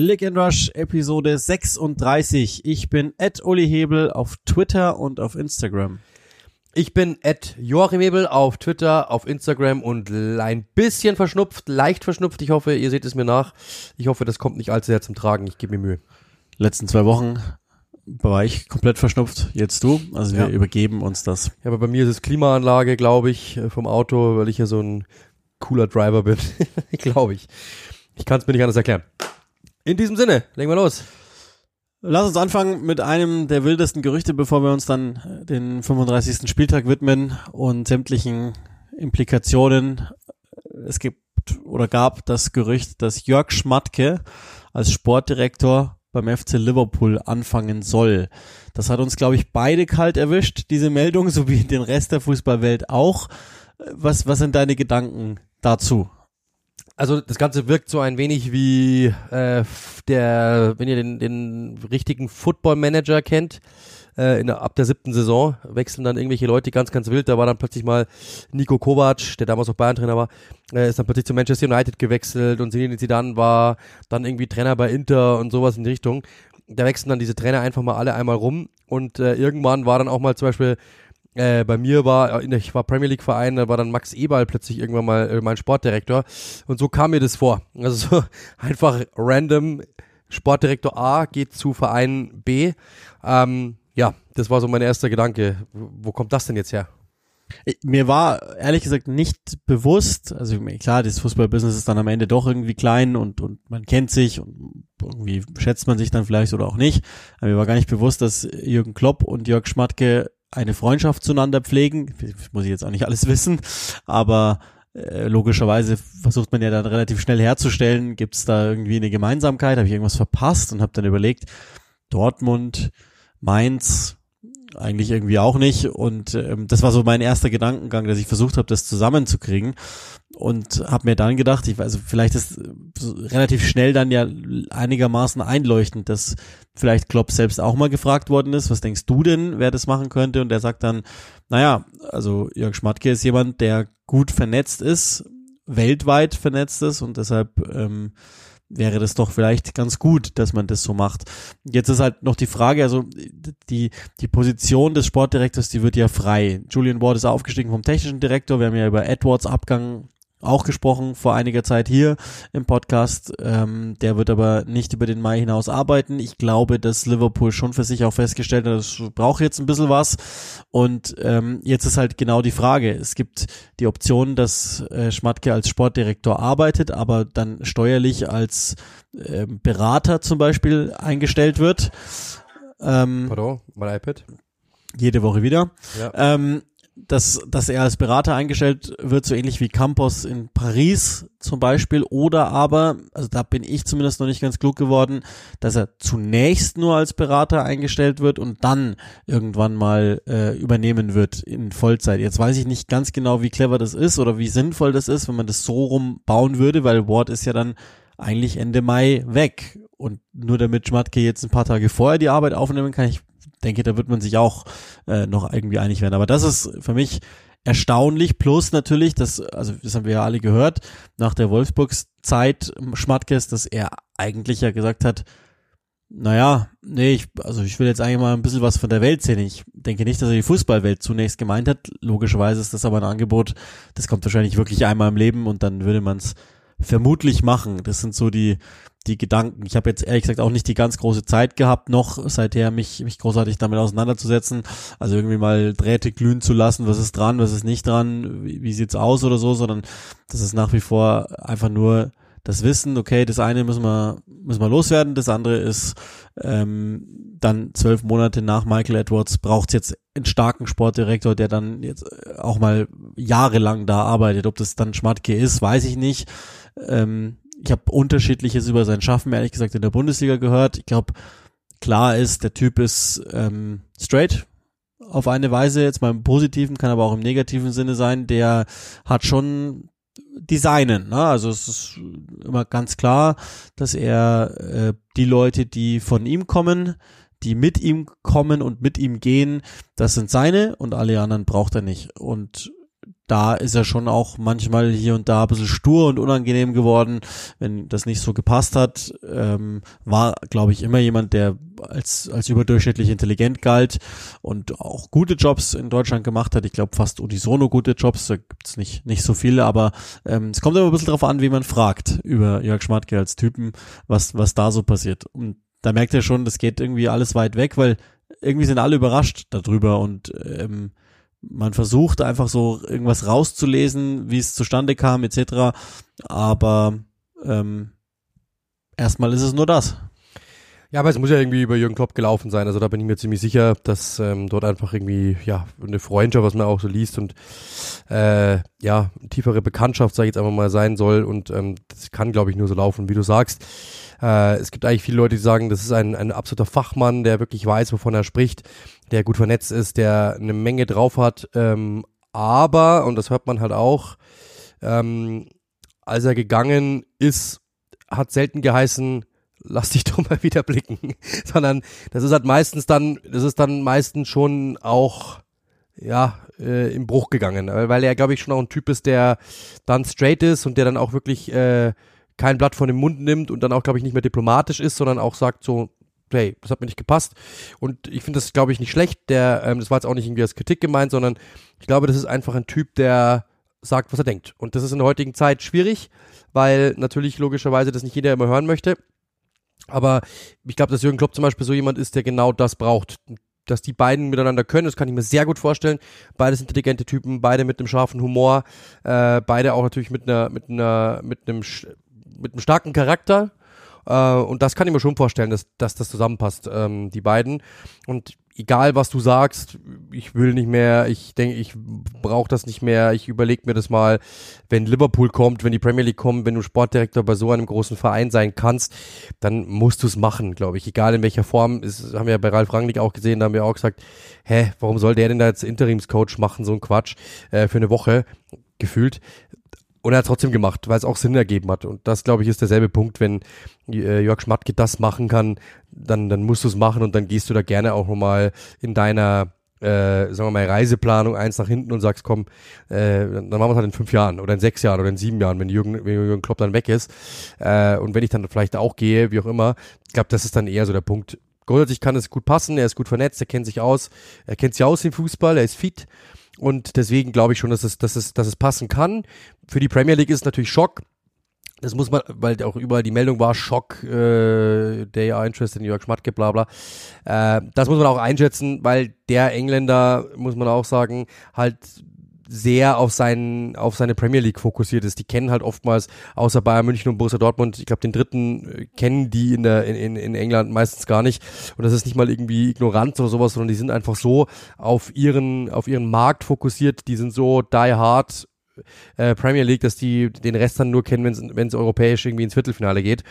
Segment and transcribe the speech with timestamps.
[0.00, 2.64] Lick and Rush Episode 36.
[2.64, 5.98] Ich bin Ed Uli Hebel auf Twitter und auf Instagram.
[6.72, 12.40] Ich bin Ed Joachim Hebel auf Twitter, auf Instagram und ein bisschen verschnupft, leicht verschnupft.
[12.40, 13.52] Ich hoffe, ihr seht es mir nach.
[13.98, 15.46] Ich hoffe, das kommt nicht allzu sehr zum Tragen.
[15.46, 16.00] Ich gebe mir Mühe.
[16.56, 17.38] Letzten zwei Wochen
[18.06, 20.00] war ich komplett verschnupft, jetzt du.
[20.14, 20.48] Also wir ja.
[20.48, 21.48] übergeben uns das.
[21.62, 24.80] Ja, aber bei mir ist es Klimaanlage, glaube ich, vom Auto, weil ich ja so
[24.80, 25.04] ein
[25.58, 26.38] cooler Driver bin.
[26.92, 27.48] glaube ich.
[28.14, 29.02] Ich kann es mir nicht anders erklären.
[29.90, 31.02] In diesem Sinne, legen wir los.
[32.00, 36.48] Lass uns anfangen mit einem der wildesten Gerüchte, bevor wir uns dann den 35.
[36.48, 38.52] Spieltag widmen und sämtlichen
[38.96, 40.08] Implikationen.
[40.86, 41.18] Es gibt
[41.64, 44.20] oder gab das Gerücht, dass Jörg Schmatke
[44.72, 48.28] als Sportdirektor beim FC Liverpool anfangen soll.
[48.74, 52.20] Das hat uns, glaube ich, beide kalt erwischt, diese Meldung, so wie den Rest der
[52.20, 53.26] Fußballwelt auch.
[53.90, 56.08] Was, was sind deine Gedanken dazu?
[57.00, 59.64] Also das Ganze wirkt so ein wenig wie äh,
[60.06, 63.60] der, wenn ihr den, den richtigen Football Manager kennt,
[64.18, 67.30] äh, in der, ab der siebten Saison wechseln dann irgendwelche Leute ganz, ganz wild.
[67.30, 68.06] Da war dann plötzlich mal
[68.52, 70.28] Nico Kovac, der damals auch Bayern-Trainer war,
[70.74, 73.78] äh, ist dann plötzlich zu Manchester United gewechselt und Zinedine Zidane war
[74.10, 76.22] dann irgendwie Trainer bei Inter und sowas in die Richtung.
[76.68, 80.08] Da wechseln dann diese Trainer einfach mal alle einmal rum und äh, irgendwann war dann
[80.08, 80.76] auch mal zum Beispiel
[81.34, 84.46] äh, bei mir war, äh, ich war Premier League Verein, da war dann Max Eberl
[84.46, 86.24] plötzlich irgendwann mal äh, mein Sportdirektor
[86.66, 87.62] und so kam mir das vor.
[87.80, 88.24] Also so
[88.58, 89.82] einfach random
[90.28, 92.72] Sportdirektor A geht zu Verein B.
[93.24, 95.66] Ähm, ja, das war so mein erster Gedanke.
[95.72, 96.88] Wo kommt das denn jetzt her?
[97.82, 102.46] Mir war ehrlich gesagt nicht bewusst, also klar, das Fußballbusiness ist dann am Ende doch
[102.46, 106.66] irgendwie klein und, und man kennt sich und irgendwie schätzt man sich dann vielleicht oder
[106.66, 107.04] auch nicht.
[107.40, 111.60] Aber mir war gar nicht bewusst, dass Jürgen Klopp und Jörg Schmatke eine Freundschaft zueinander
[111.60, 112.14] pflegen.
[112.52, 113.60] Muss ich jetzt auch nicht alles wissen,
[114.06, 114.58] aber
[114.94, 119.78] äh, logischerweise versucht man ja dann relativ schnell herzustellen, gibt es da irgendwie eine Gemeinsamkeit,
[119.78, 121.44] habe ich irgendwas verpasst und habe dann überlegt,
[122.08, 122.90] Dortmund,
[123.40, 124.16] Mainz,
[124.76, 125.86] eigentlich irgendwie auch nicht.
[125.86, 129.74] Und ähm, das war so mein erster Gedankengang, dass ich versucht habe, das zusammenzukriegen.
[130.36, 132.60] Und habe mir dann gedacht, ich weiß, also vielleicht ist
[132.98, 134.26] so relativ schnell dann ja
[134.70, 136.36] einigermaßen einleuchtend, dass
[136.74, 140.08] vielleicht Klopp selbst auch mal gefragt worden ist, was denkst du denn, wer das machen
[140.08, 140.40] könnte?
[140.40, 141.02] Und er sagt dann,
[141.48, 145.24] naja, also Jörg Schmatke ist jemand, der gut vernetzt ist,
[145.66, 148.12] weltweit vernetzt ist und deshalb ähm,
[148.70, 151.24] wäre das doch vielleicht ganz gut, dass man das so macht.
[151.64, 153.04] Jetzt ist halt noch die Frage, also
[153.68, 156.62] die, die Position des Sportdirektors, die wird ja frei.
[156.70, 158.60] Julian Ward ist aufgestiegen vom technischen Direktor.
[158.60, 160.08] Wir haben ja über Edwards Abgang
[160.40, 162.16] auch gesprochen vor einiger Zeit hier
[162.52, 163.32] im Podcast.
[163.40, 166.18] Ähm, der wird aber nicht über den Mai hinaus arbeiten.
[166.18, 169.88] Ich glaube, dass Liverpool schon für sich auch festgestellt hat, es braucht jetzt ein bisschen
[169.88, 170.16] was.
[170.70, 172.90] Und ähm, jetzt ist halt genau die Frage.
[172.90, 173.46] Es gibt
[173.78, 178.76] die Option, dass äh, Schmatke als Sportdirektor arbeitet, aber dann steuerlich als
[179.14, 181.90] äh, Berater zum Beispiel eingestellt wird.
[182.80, 184.24] Ähm, Pardon, mein iPad
[184.98, 185.70] jede Woche wieder.
[185.98, 186.34] Ja.
[186.34, 186.62] Ähm,
[187.08, 192.02] dass, dass er als Berater eingestellt wird, so ähnlich wie Campos in Paris zum Beispiel,
[192.02, 195.20] oder aber, also da bin ich zumindest noch nicht ganz klug geworden,
[195.60, 198.96] dass er zunächst nur als Berater eingestellt wird und dann
[199.26, 202.20] irgendwann mal äh, übernehmen wird in Vollzeit.
[202.20, 205.28] Jetzt weiß ich nicht ganz genau, wie clever das ist oder wie sinnvoll das ist,
[205.28, 207.74] wenn man das so rum bauen würde, weil Ward ist ja dann
[208.16, 209.78] eigentlich Ende Mai weg.
[209.96, 213.20] Und nur damit Schmatke jetzt ein paar Tage vorher die Arbeit aufnehmen kann, ich
[213.60, 214.64] denke, da wird man sich auch
[215.06, 216.14] äh, noch irgendwie einig werden.
[216.14, 217.20] Aber das ist für mich
[217.64, 218.38] erstaunlich.
[218.38, 220.80] Plus natürlich, das, also das haben wir ja alle gehört,
[221.18, 225.24] nach der Wolfsburgs-Zeit Schmatkes, dass er eigentlich ja gesagt hat,
[226.12, 229.22] naja, nee, ich, also ich will jetzt eigentlich mal ein bisschen was von der Welt
[229.22, 229.38] sehen.
[229.38, 231.88] Ich denke nicht, dass er die Fußballwelt zunächst gemeint hat.
[232.00, 233.54] Logischerweise ist das aber ein Angebot,
[233.94, 236.34] das kommt wahrscheinlich wirklich einmal im Leben und dann würde man es
[236.80, 237.82] vermutlich machen.
[237.84, 238.58] Das sind so die,
[239.06, 239.64] die Gedanken.
[239.66, 243.02] Ich habe jetzt ehrlich gesagt auch nicht die ganz große Zeit gehabt, noch seither mich,
[243.02, 244.62] mich großartig damit auseinanderzusetzen.
[244.98, 248.62] Also irgendwie mal Drähte glühen zu lassen, was ist dran, was ist nicht dran, wie,
[248.62, 249.82] wie sieht's aus oder so, sondern
[250.28, 252.12] das ist nach wie vor einfach nur
[252.44, 255.94] das Wissen, okay, das eine müssen wir, müssen wir loswerden, das andere ist
[256.40, 262.04] ähm, dann zwölf Monate nach Michael Edwards braucht's jetzt einen starken Sportdirektor, der dann jetzt
[262.38, 264.46] auch mal jahrelang da arbeitet.
[264.46, 266.30] Ob das dann Schmatke ist, weiß ich nicht.
[266.88, 270.78] Ähm, ich habe unterschiedliches über sein Schaffen, ehrlich gesagt, in der Bundesliga gehört.
[270.78, 271.12] Ich glaube,
[271.80, 274.46] klar ist, der Typ ist ähm, straight
[275.08, 278.66] auf eine Weise, jetzt mal im positiven, kann aber auch im negativen Sinne sein, der
[279.04, 279.88] hat schon
[280.36, 281.08] Designen.
[281.08, 281.16] Ne?
[281.16, 282.00] Also es ist
[282.44, 283.36] immer ganz klar,
[283.76, 286.96] dass er äh, die Leute, die von ihm kommen,
[287.42, 289.62] die mit ihm kommen und mit ihm gehen,
[289.96, 292.18] das sind seine und alle anderen braucht er nicht.
[292.18, 292.70] Und
[293.30, 297.20] da ist er schon auch manchmal hier und da ein bisschen stur und unangenehm geworden,
[297.58, 299.12] wenn das nicht so gepasst hat.
[299.28, 303.98] Ähm, war, glaube ich, immer jemand, der als, als überdurchschnittlich intelligent galt
[304.42, 306.66] und auch gute Jobs in Deutschland gemacht hat.
[306.66, 309.92] Ich glaube fast unisono gute Jobs, da gibt's nicht, nicht so viele, aber
[310.26, 313.36] ähm, es kommt immer ein bisschen drauf an, wie man fragt über Jörg Schmatke als
[313.36, 313.72] Typen,
[314.08, 315.24] was, was da so passiert.
[315.26, 317.96] Und da merkt er schon, das geht irgendwie alles weit weg, weil
[318.40, 320.90] irgendwie sind alle überrascht darüber und ähm,
[321.42, 325.76] man versucht einfach so irgendwas rauszulesen, wie es zustande kam, etc.
[326.24, 326.98] Aber
[327.44, 327.92] ähm,
[328.96, 329.96] erstmal ist es nur das.
[330.92, 332.66] Ja, aber es muss ja irgendwie über Jürgen Klopp gelaufen sein.
[332.66, 336.44] Also da bin ich mir ziemlich sicher, dass ähm, dort einfach irgendwie ja eine Freundschaft,
[336.44, 337.34] was man auch so liest und
[338.08, 341.22] äh, ja tiefere Bekanntschaft, sage ich jetzt einfach mal, sein soll.
[341.22, 343.64] Und ähm, das kann, glaube ich, nur so laufen, wie du sagst.
[344.20, 347.38] Äh, es gibt eigentlich viele Leute, die sagen, das ist ein, ein absoluter Fachmann, der
[347.38, 348.64] wirklich weiß, wovon er spricht,
[349.10, 351.48] der gut vernetzt ist, der eine Menge drauf hat.
[351.54, 354.16] Ähm, aber, und das hört man halt auch,
[354.82, 355.48] ähm,
[356.02, 357.60] als er gegangen ist,
[358.10, 359.24] hat selten geheißen,
[359.62, 361.14] lass dich doch mal wieder blicken,
[361.44, 365.40] sondern das ist halt meistens dann, das ist dann meistens schon auch
[365.96, 369.38] ja, äh, im Bruch gegangen, weil er, glaube ich, schon auch ein Typ ist, der
[369.86, 371.92] dann straight ist und der dann auch wirklich äh,
[372.36, 374.96] kein Blatt von dem Mund nimmt und dann auch, glaube ich, nicht mehr diplomatisch ist,
[374.96, 375.90] sondern auch sagt so,
[376.34, 377.34] hey, das hat mir nicht gepasst.
[377.78, 379.28] Und ich finde das, glaube ich, nicht schlecht.
[379.28, 381.38] Der, ähm, das war jetzt auch nicht irgendwie als Kritik gemeint, sondern
[381.80, 383.46] ich glaube, das ist einfach ein Typ, der
[383.82, 384.54] sagt, was er denkt.
[384.58, 386.10] Und das ist in der heutigen Zeit schwierig,
[386.52, 388.96] weil natürlich logischerweise das nicht jeder immer hören möchte.
[389.88, 390.20] Aber
[390.64, 393.16] ich glaube, dass Jürgen Klopp zum Beispiel so jemand ist, der genau das braucht.
[393.66, 395.98] Dass die beiden miteinander können, das kann ich mir sehr gut vorstellen.
[396.36, 398.64] Beides intelligente Typen, beide mit einem scharfen Humor,
[399.04, 401.62] äh, beide auch natürlich mit einer, mit einer, mit einem
[402.40, 403.52] mit einem starken Charakter.
[404.10, 407.62] Äh, und das kann ich mir schon vorstellen, dass, dass das zusammenpasst, ähm, die beiden.
[408.06, 409.78] Und egal was du sagst,
[410.12, 411.74] ich will nicht mehr, ich denke, ich
[412.20, 414.18] brauche das nicht mehr, ich überlege mir das mal,
[414.68, 417.96] wenn Liverpool kommt, wenn die Premier League kommt, wenn du Sportdirektor bei so einem großen
[417.96, 418.92] Verein sein kannst,
[419.38, 420.86] dann musst du es machen, glaube ich.
[420.86, 423.54] Egal in welcher Form, ist, haben wir ja bei Ralf Rangnick auch gesehen, da haben
[423.54, 424.02] wir auch gesagt,
[424.44, 427.14] hä, warum soll der denn da jetzt Interimscoach machen, so ein Quatsch,
[427.50, 428.24] äh, für eine Woche
[428.78, 429.20] gefühlt.
[430.02, 431.84] Und er hat trotzdem gemacht, weil es auch Sinn ergeben hat.
[431.84, 433.40] Und das, glaube ich, ist derselbe Punkt, wenn
[433.88, 435.56] äh, Jörg Schmatke das machen kann,
[435.90, 438.94] dann, dann musst du es machen und dann gehst du da gerne auch nochmal in
[438.94, 442.46] deiner äh, sagen wir mal, Reiseplanung eins nach hinten und sagst, komm,
[442.90, 445.16] äh, dann machen wir es halt in fünf Jahren oder in sechs Jahren oder in
[445.16, 447.10] sieben Jahren, wenn Jürgen, wenn Jürgen Klopp dann weg ist.
[447.58, 449.76] Äh, und wenn ich dann vielleicht auch gehe, wie auch immer,
[450.06, 451.38] ich glaube, das ist dann eher so der Punkt.
[451.64, 454.10] Grundsätzlich kann es gut passen, er ist gut vernetzt, er kennt sich aus,
[454.44, 456.06] er kennt sich aus im Fußball, er ist fit
[456.60, 459.24] und deswegen glaube ich schon, dass es, dass, es, dass es passen kann.
[459.66, 461.00] Für die Premier League ist natürlich Schock.
[461.80, 465.86] Das muss man, weil auch überall die Meldung war, Schock, äh, they are interested in
[465.86, 466.66] Jörg Schmatke, bla bla.
[467.24, 471.78] Äh, das muss man auch einschätzen, weil der Engländer, muss man auch sagen, halt
[472.50, 475.18] sehr auf seinen auf seine Premier League fokussiert ist.
[475.18, 478.86] Die kennen halt oftmals außer Bayern München und Borussia Dortmund, ich glaube den dritten äh,
[478.96, 481.42] kennen die in der in, in England meistens gar nicht.
[481.76, 485.14] Und das ist nicht mal irgendwie ignorant oder sowas, sondern die sind einfach so auf
[485.14, 488.48] ihren auf ihren Markt fokussiert, die sind so die hard
[489.16, 491.24] äh, Premier League, dass die den Rest dann nur kennen,
[491.54, 493.24] wenn es europäisch irgendwie ins Viertelfinale geht.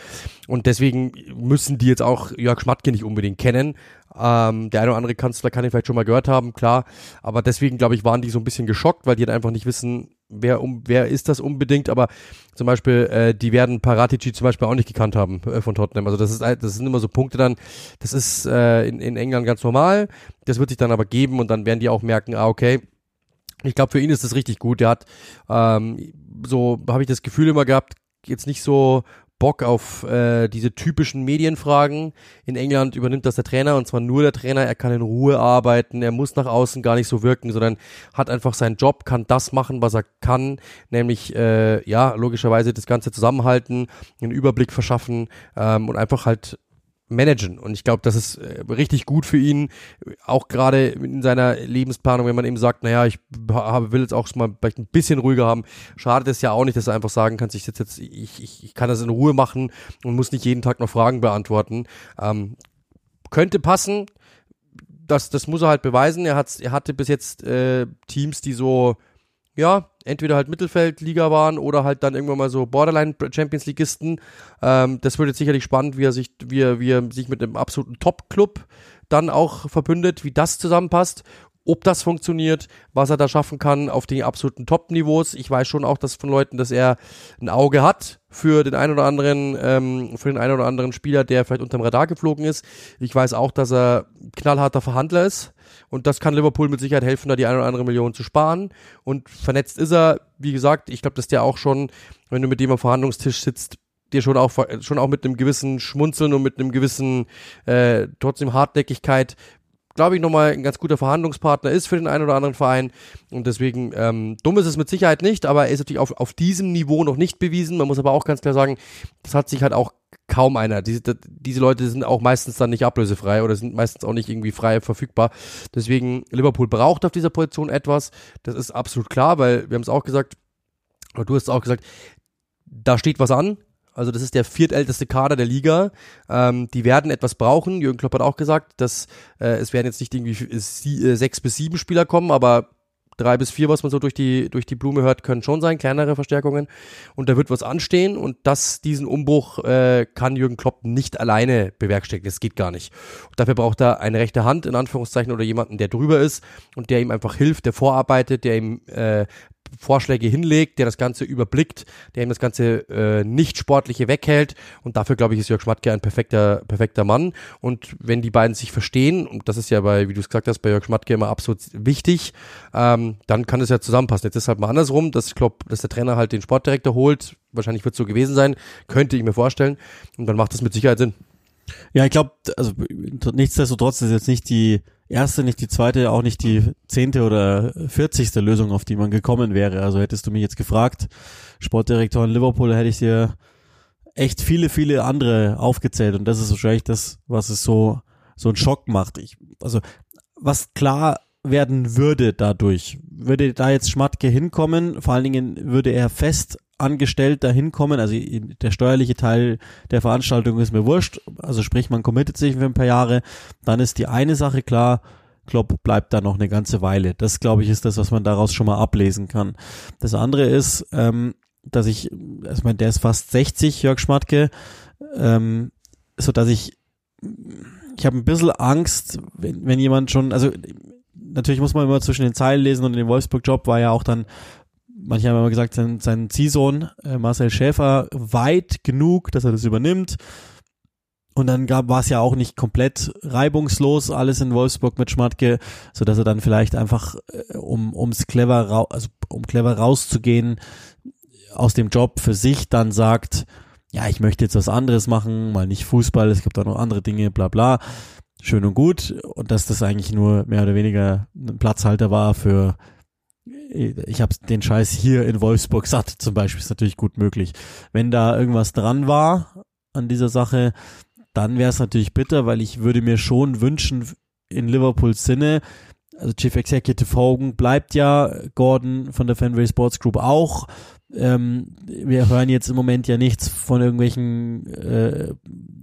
[0.48, 3.74] Und deswegen müssen die jetzt auch Jörg Schmatke nicht unbedingt kennen.
[4.18, 6.84] Ähm, der eine oder andere Kanzler kann ihn vielleicht schon mal gehört haben, klar.
[7.22, 9.66] Aber deswegen, glaube ich, waren die so ein bisschen geschockt, weil die halt einfach nicht
[9.66, 11.88] wissen, wer, um, wer ist das unbedingt.
[11.88, 12.08] Aber
[12.54, 16.06] zum Beispiel, äh, die werden Paratici zum Beispiel auch nicht gekannt haben äh, von Tottenham.
[16.06, 17.56] Also das ist das sind immer so Punkte dann,
[18.00, 20.08] das ist äh, in, in England ganz normal.
[20.44, 22.80] Das wird sich dann aber geben und dann werden die auch merken, ah, okay,
[23.62, 24.80] ich glaube, für ihn ist das richtig gut.
[24.80, 25.04] Der hat,
[25.48, 26.12] ähm,
[26.46, 27.94] so habe ich das Gefühl immer gehabt,
[28.26, 29.04] jetzt nicht so
[29.40, 32.12] Bock auf äh, diese typischen Medienfragen.
[32.44, 34.60] In England übernimmt das der Trainer und zwar nur der Trainer.
[34.62, 37.78] Er kann in Ruhe arbeiten, er muss nach außen gar nicht so wirken, sondern
[38.12, 42.84] hat einfach seinen Job, kann das machen, was er kann, nämlich äh, ja logischerweise das
[42.84, 43.86] Ganze zusammenhalten,
[44.20, 46.58] einen Überblick verschaffen ähm, und einfach halt
[47.10, 47.58] managen.
[47.58, 49.68] Und ich glaube, das ist äh, richtig gut für ihn,
[50.24, 53.18] auch gerade in seiner Lebensplanung, wenn man ihm sagt, naja, ich
[53.52, 55.64] habe, will jetzt auch mal vielleicht ein bisschen ruhiger haben,
[55.96, 58.88] schadet es ja auch nicht, dass er einfach sagen kann, ich ich, ich, ich kann
[58.88, 59.72] das in Ruhe machen
[60.04, 61.86] und muss nicht jeden Tag noch Fragen beantworten.
[62.20, 62.56] Ähm,
[63.30, 64.06] könnte passen.
[65.06, 66.24] Das, das muss er halt beweisen.
[66.24, 68.96] Er, hat, er hatte bis jetzt äh, Teams, die so
[69.56, 74.20] ja, entweder halt Mittelfeldliga waren oder halt dann irgendwann mal so Borderline Champions Ligisten.
[74.62, 77.42] Ähm, das wird jetzt sicherlich spannend, wie er sich, wie er, wie er sich mit
[77.42, 78.66] einem absoluten Top-Club
[79.08, 81.24] dann auch verbündet, wie das zusammenpasst.
[81.64, 85.34] ob das funktioniert, was er da schaffen kann auf den absoluten Top-Niveaus.
[85.34, 86.96] Ich weiß schon auch, dass von Leuten, dass er
[87.40, 91.22] ein Auge hat für den einen oder anderen, ähm, für den einen oder anderen Spieler,
[91.24, 92.64] der vielleicht unterm Radar geflogen ist.
[92.98, 95.52] Ich weiß auch, dass er knallharter Verhandler ist.
[95.90, 98.70] Und das kann Liverpool mit Sicherheit helfen, da die eine oder andere Million zu sparen.
[99.04, 101.90] Und vernetzt ist er, wie gesagt, ich glaube, dass der auch schon,
[102.30, 103.76] wenn du mit dem am Verhandlungstisch sitzt,
[104.12, 107.26] dir schon auch schon auch mit einem gewissen Schmunzeln und mit einem gewissen
[107.66, 109.36] äh, trotzdem Hartnäckigkeit
[109.94, 112.92] glaube ich, nochmal ein ganz guter Verhandlungspartner ist für den einen oder anderen Verein.
[113.30, 116.32] Und deswegen, ähm, dumm ist es mit Sicherheit nicht, aber er ist natürlich auf, auf
[116.32, 117.76] diesem Niveau noch nicht bewiesen.
[117.76, 118.78] Man muss aber auch ganz klar sagen,
[119.22, 119.92] das hat sich halt auch
[120.30, 120.80] kaum einer.
[120.80, 124.52] Diese, diese Leute sind auch meistens dann nicht ablösefrei oder sind meistens auch nicht irgendwie
[124.52, 125.30] frei verfügbar.
[125.74, 128.10] Deswegen, Liverpool braucht auf dieser Position etwas.
[128.42, 130.38] Das ist absolut klar, weil wir haben es auch gesagt,
[131.14, 131.84] oder du hast es auch gesagt,
[132.64, 133.58] da steht was an.
[133.92, 135.90] Also das ist der viertälteste Kader der Liga.
[136.28, 137.80] Ähm, die werden etwas brauchen.
[137.80, 139.08] Jürgen Klopp hat auch gesagt, dass
[139.40, 142.70] äh, es werden jetzt nicht irgendwie äh, sechs bis sieben Spieler kommen, aber
[143.20, 145.78] drei bis vier, was man so durch die, durch die Blume hört, können schon sein,
[145.78, 146.66] kleinere Verstärkungen.
[147.14, 151.72] Und da wird was anstehen und das, diesen Umbruch äh, kann Jürgen Klopp nicht alleine
[151.78, 152.24] bewerkstelligen.
[152.28, 152.92] Das geht gar nicht.
[153.28, 156.42] Und dafür braucht er eine rechte Hand, in Anführungszeichen, oder jemanden, der drüber ist
[156.76, 159.26] und der ihm einfach hilft, der vorarbeitet, der ihm äh,
[159.78, 161.84] Vorschläge hinlegt, der das Ganze überblickt,
[162.14, 165.92] der ihm das Ganze äh, nicht sportliche weghält und dafür glaube ich ist Jörg Schmatke
[165.92, 170.08] ein perfekter perfekter Mann und wenn die beiden sich verstehen und das ist ja bei
[170.08, 172.32] wie du es gesagt hast bei Jörg Schmatke immer absolut wichtig,
[172.74, 174.26] ähm, dann kann es ja zusammenpassen.
[174.26, 177.36] Jetzt ist halt mal andersrum, dass ich glaube, dass der Trainer halt den Sportdirektor holt,
[177.52, 178.56] wahrscheinlich wird es so gewesen sein,
[178.88, 179.76] könnte ich mir vorstellen
[180.16, 181.14] und dann macht das mit Sicherheit Sinn.
[181.92, 182.72] Ja, ich glaube, also
[183.32, 188.40] nichtsdestotrotz ist jetzt nicht die erste, nicht die zweite, auch nicht die zehnte oder vierzigste
[188.40, 189.82] Lösung, auf die man gekommen wäre.
[189.82, 191.08] Also hättest du mich jetzt gefragt,
[191.58, 193.34] Sportdirektor in Liverpool, hätte ich dir
[194.14, 198.00] echt viele, viele andere aufgezählt und das ist wahrscheinlich das, was es so,
[198.36, 199.18] so einen Schock macht.
[199.18, 199.80] Ich, also,
[200.36, 206.08] was klar werden würde dadurch, würde da jetzt Schmatke hinkommen, vor allen Dingen würde er
[206.08, 209.58] fest angestellt dahin kommen, also der steuerliche Teil
[209.90, 213.22] der Veranstaltung ist mir wurscht, also sprich man committet sich für ein paar Jahre,
[213.64, 215.02] dann ist die eine Sache klar,
[215.46, 217.14] Klopp bleibt da noch eine ganze Weile.
[217.14, 219.56] Das glaube ich ist das, was man daraus schon mal ablesen kann.
[219.98, 221.34] Das andere ist, ähm,
[221.64, 222.10] dass ich,
[222.44, 224.50] also ich meine, der ist fast 60, Jörg Schmatke,
[225.16, 225.72] ähm,
[226.16, 226.76] so dass ich,
[227.96, 230.50] ich habe ein bisschen Angst, wenn, wenn jemand schon, also
[231.14, 234.26] natürlich muss man immer zwischen den Zeilen lesen und dem Wolfsburg-Job war ja auch dann
[235.02, 239.64] manche haben immer gesagt, sein, sein Ziehsohn äh, Marcel Schäfer weit genug, dass er das
[239.64, 240.16] übernimmt.
[241.34, 245.58] Und dann gab war es ja auch nicht komplett reibungslos alles in Wolfsburg mit Schmatke,
[245.92, 250.60] so dass er dann vielleicht einfach äh, um ums clever also um clever rauszugehen
[251.54, 253.46] aus dem Job für sich dann sagt,
[253.92, 257.02] ja, ich möchte jetzt was anderes machen, mal nicht Fußball, es gibt auch noch andere
[257.02, 257.78] Dinge, bla bla.
[258.42, 262.76] Schön und gut und dass das eigentlich nur mehr oder weniger ein Platzhalter war für
[263.72, 267.52] ich habe den Scheiß hier in Wolfsburg satt zum Beispiel, ist natürlich gut möglich.
[267.92, 270.72] Wenn da irgendwas dran war an dieser Sache,
[271.32, 274.08] dann wäre es natürlich bitter, weil ich würde mir schon wünschen,
[274.48, 275.60] in Liverpools Sinne,
[276.18, 280.66] also Chief Executive Hogan bleibt ja, Gordon von der Fenway Sports Group auch.
[281.14, 285.34] Ähm, wir hören jetzt im Moment ja nichts von irgendwelchen äh,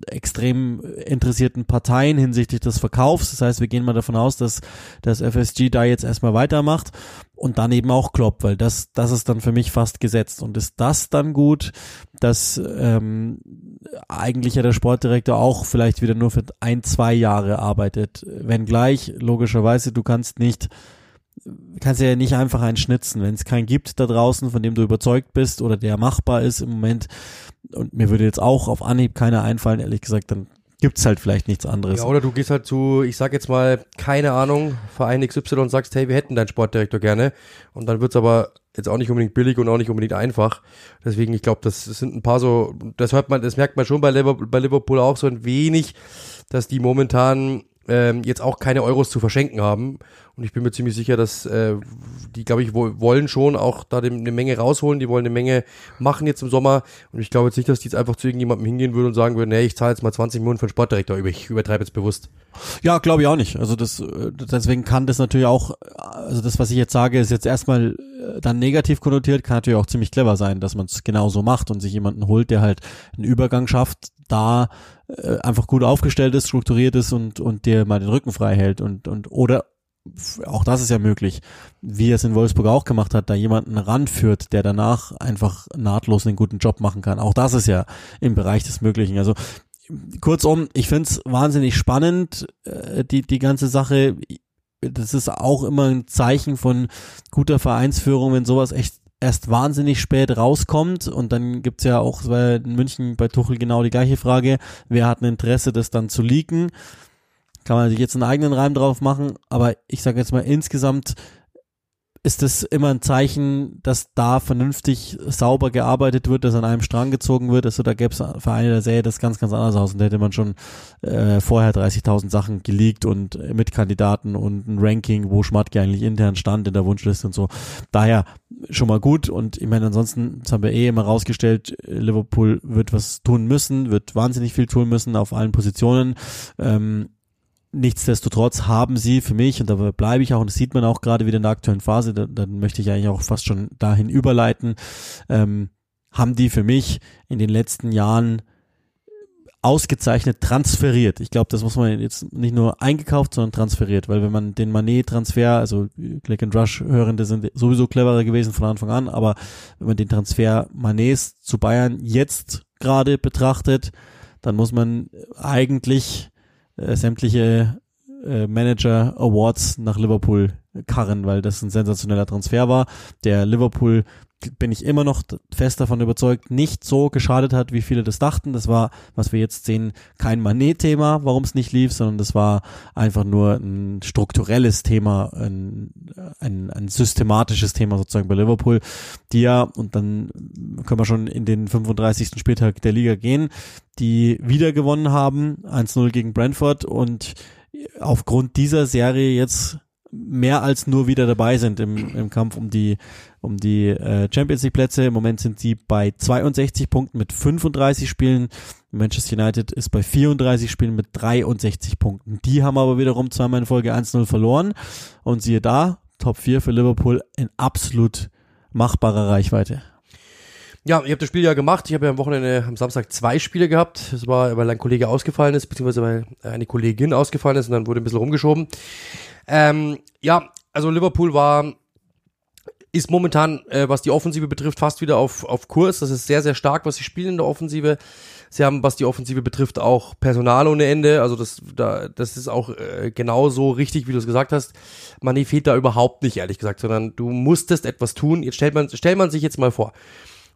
[0.08, 3.32] extrem interessierten Parteien hinsichtlich des Verkaufs.
[3.32, 4.62] Das heißt, wir gehen mal davon aus, dass
[5.02, 6.92] das FSG da jetzt erstmal weitermacht
[7.36, 10.42] und dann eben auch Klopp, weil das, das ist dann für mich fast gesetzt.
[10.42, 11.72] Und ist das dann gut,
[12.20, 13.40] dass ähm,
[14.08, 18.26] eigentlich ja der Sportdirektor auch vielleicht wieder nur für ein, zwei Jahre arbeitet.
[18.28, 20.70] Wenngleich, logischerweise, du kannst nicht
[21.80, 24.82] kannst ja nicht einfach einen schnitzen, wenn es keinen gibt da draußen, von dem du
[24.82, 27.08] überzeugt bist oder der machbar ist im Moment.
[27.74, 30.48] Und mir würde jetzt auch auf Anhieb keiner einfallen, ehrlich gesagt, dann
[30.80, 32.00] gibt's halt vielleicht nichts anderes.
[32.00, 35.70] Ja, oder du gehst halt zu, ich sag jetzt mal, keine Ahnung, Verein XY und
[35.70, 37.34] sagst, hey, wir hätten deinen Sportdirektor gerne.
[37.74, 40.62] Und dann wird's aber jetzt auch nicht unbedingt billig und auch nicht unbedingt einfach.
[41.04, 44.02] Deswegen, ich glaube, das sind ein paar so, das hört man, das merkt man schon
[44.02, 45.96] bei Liverpool auch so ein wenig,
[46.50, 50.00] dass die momentan ähm, jetzt auch keine Euros zu verschenken haben.
[50.38, 51.78] Und ich bin mir ziemlich sicher, dass äh,
[52.36, 55.00] die, glaube ich, wo, wollen schon auch da eine Menge rausholen.
[55.00, 55.64] Die wollen eine Menge
[55.98, 56.84] machen jetzt im Sommer.
[57.12, 59.36] Und ich glaube jetzt nicht, dass die jetzt einfach zu irgendjemandem hingehen würden und sagen
[59.36, 61.18] würden, nee, ich zahle jetzt mal 20 Millionen für den Sportdirektor.
[61.26, 62.30] Ich übertreibe jetzt bewusst.
[62.84, 63.58] Ja, glaube ich auch nicht.
[63.58, 67.32] Also das, äh, deswegen kann das natürlich auch, also das, was ich jetzt sage, ist
[67.32, 71.04] jetzt erstmal äh, dann negativ konnotiert, kann natürlich auch ziemlich clever sein, dass man es
[71.04, 72.82] genauso macht und sich jemanden holt, der halt
[73.16, 74.70] einen Übergang schafft, da
[75.08, 78.82] äh, einfach gut aufgestellt ist, strukturiert ist und und dir mal den Rücken frei hält
[78.82, 79.66] und und oder
[80.46, 81.42] auch das ist ja möglich,
[81.82, 86.26] wie er es in Wolfsburg auch gemacht hat, da jemanden ranführt, der danach einfach nahtlos
[86.26, 87.20] einen guten Job machen kann.
[87.20, 87.86] Auch das ist ja
[88.22, 89.18] im Bereich des Möglichen.
[89.18, 89.34] Also
[90.22, 94.16] kurzum, ich finde es wahnsinnig spannend, äh, die, die ganze Sache.
[94.82, 96.88] das ist auch immer ein Zeichen von
[97.32, 102.76] guter Vereinsführung, wenn sowas echt erst wahnsinnig spät rauskommt und dann gibt's ja auch in
[102.76, 104.58] München bei Tuchel genau die gleiche Frage,
[104.90, 106.70] wer hat ein Interesse, das dann zu leaken.
[107.64, 111.16] Kann man sich jetzt einen eigenen Reim drauf machen, aber ich sage jetzt mal insgesamt
[112.28, 117.10] ist es immer ein Zeichen, dass da vernünftig sauber gearbeitet wird, dass an einem Strang
[117.10, 117.66] gezogen wird.
[117.66, 120.18] Also da gäbe es Vereine, da sähe das ganz, ganz anders aus und da hätte
[120.18, 120.56] man schon
[121.04, 126.36] äh, vorher 30.000 Sachen geleakt und mit Kandidaten und ein Ranking, wo Schmatke eigentlich intern
[126.36, 127.48] stand in der Wunschliste und so.
[127.94, 128.26] Daher
[128.72, 132.92] schon mal gut und ich meine, ansonsten, das haben wir eh immer rausgestellt, Liverpool wird
[132.92, 136.16] was tun müssen, wird wahnsinnig viel tun müssen auf allen Positionen.
[136.60, 137.08] Ähm,
[137.80, 141.02] Nichtsdestotrotz haben sie für mich, und dabei bleibe ich auch, und das sieht man auch
[141.02, 144.10] gerade wieder in der aktuellen Phase, dann, dann möchte ich eigentlich auch fast schon dahin
[144.10, 144.76] überleiten,
[145.30, 145.70] ähm,
[146.12, 148.42] haben die für mich in den letzten Jahren
[149.62, 151.20] ausgezeichnet transferiert.
[151.20, 154.72] Ich glaube, das muss man jetzt nicht nur eingekauft, sondern transferiert, weil wenn man den
[154.72, 155.88] Manet-Transfer, also
[156.24, 159.36] Click and Rush-Hörende sind sowieso cleverer gewesen von Anfang an, aber
[159.80, 163.92] wenn man den Transfer Manets zu Bayern jetzt gerade betrachtet,
[164.42, 166.30] dann muss man eigentlich
[166.78, 167.80] äh, sämtliche
[168.26, 170.54] äh, Manager Awards nach Liverpool
[170.86, 172.86] karren, weil das ein sensationeller Transfer war,
[173.24, 174.04] der Liverpool
[174.60, 178.54] bin ich immer noch fest davon überzeugt, nicht so geschadet hat, wie viele das dachten.
[178.54, 182.62] Das war, was wir jetzt sehen, kein Manet-Thema, warum es nicht lief, sondern das war
[182.94, 185.92] einfach nur ein strukturelles Thema, ein,
[186.40, 188.80] ein, ein systematisches Thema sozusagen bei Liverpool,
[189.32, 190.30] die ja, und dann
[190.86, 192.32] können wir schon in den 35.
[192.38, 193.50] Spieltag der Liga gehen,
[194.00, 197.34] die wieder gewonnen haben, 1-0 gegen Brentford und
[198.00, 199.80] aufgrund dieser Serie jetzt
[200.12, 202.98] mehr als nur wieder dabei sind im, im Kampf um die
[203.42, 205.06] um die äh, Champions League Plätze.
[205.06, 208.50] Im Moment sind sie bei 62 Punkten mit 35 Spielen.
[208.92, 212.40] Manchester United ist bei 34 Spielen mit 63 Punkten.
[212.44, 214.74] Die haben aber wiederum zweimal in Folge 1-0 verloren.
[215.24, 218.30] Und siehe da, Top 4 für Liverpool in absolut
[218.72, 219.82] machbarer Reichweite.
[220.88, 221.90] Ja, ich habe das Spiel ja gemacht.
[221.90, 224.14] Ich habe ja am Wochenende am Samstag zwei Spiele gehabt.
[224.14, 227.88] Das war, weil ein Kollege ausgefallen ist, beziehungsweise weil eine Kollegin ausgefallen ist und dann
[227.88, 228.70] wurde ein bisschen rumgeschoben.
[229.48, 231.74] Ähm, ja, also Liverpool war
[232.92, 236.00] ist momentan, äh, was die Offensive betrifft, fast wieder auf, auf Kurs.
[236.00, 237.98] Das ist sehr, sehr stark, was sie spielen in der Offensive.
[238.50, 241.22] Sie haben, was die Offensive betrifft, auch Personal ohne Ende.
[241.22, 244.74] Also das, da, das ist auch äh, genauso richtig, wie du es gesagt hast.
[245.22, 248.42] Mané fehlt da überhaupt nicht, ehrlich gesagt, sondern du musstest etwas tun.
[248.42, 249.94] Jetzt stellt man, stellt man sich jetzt mal vor.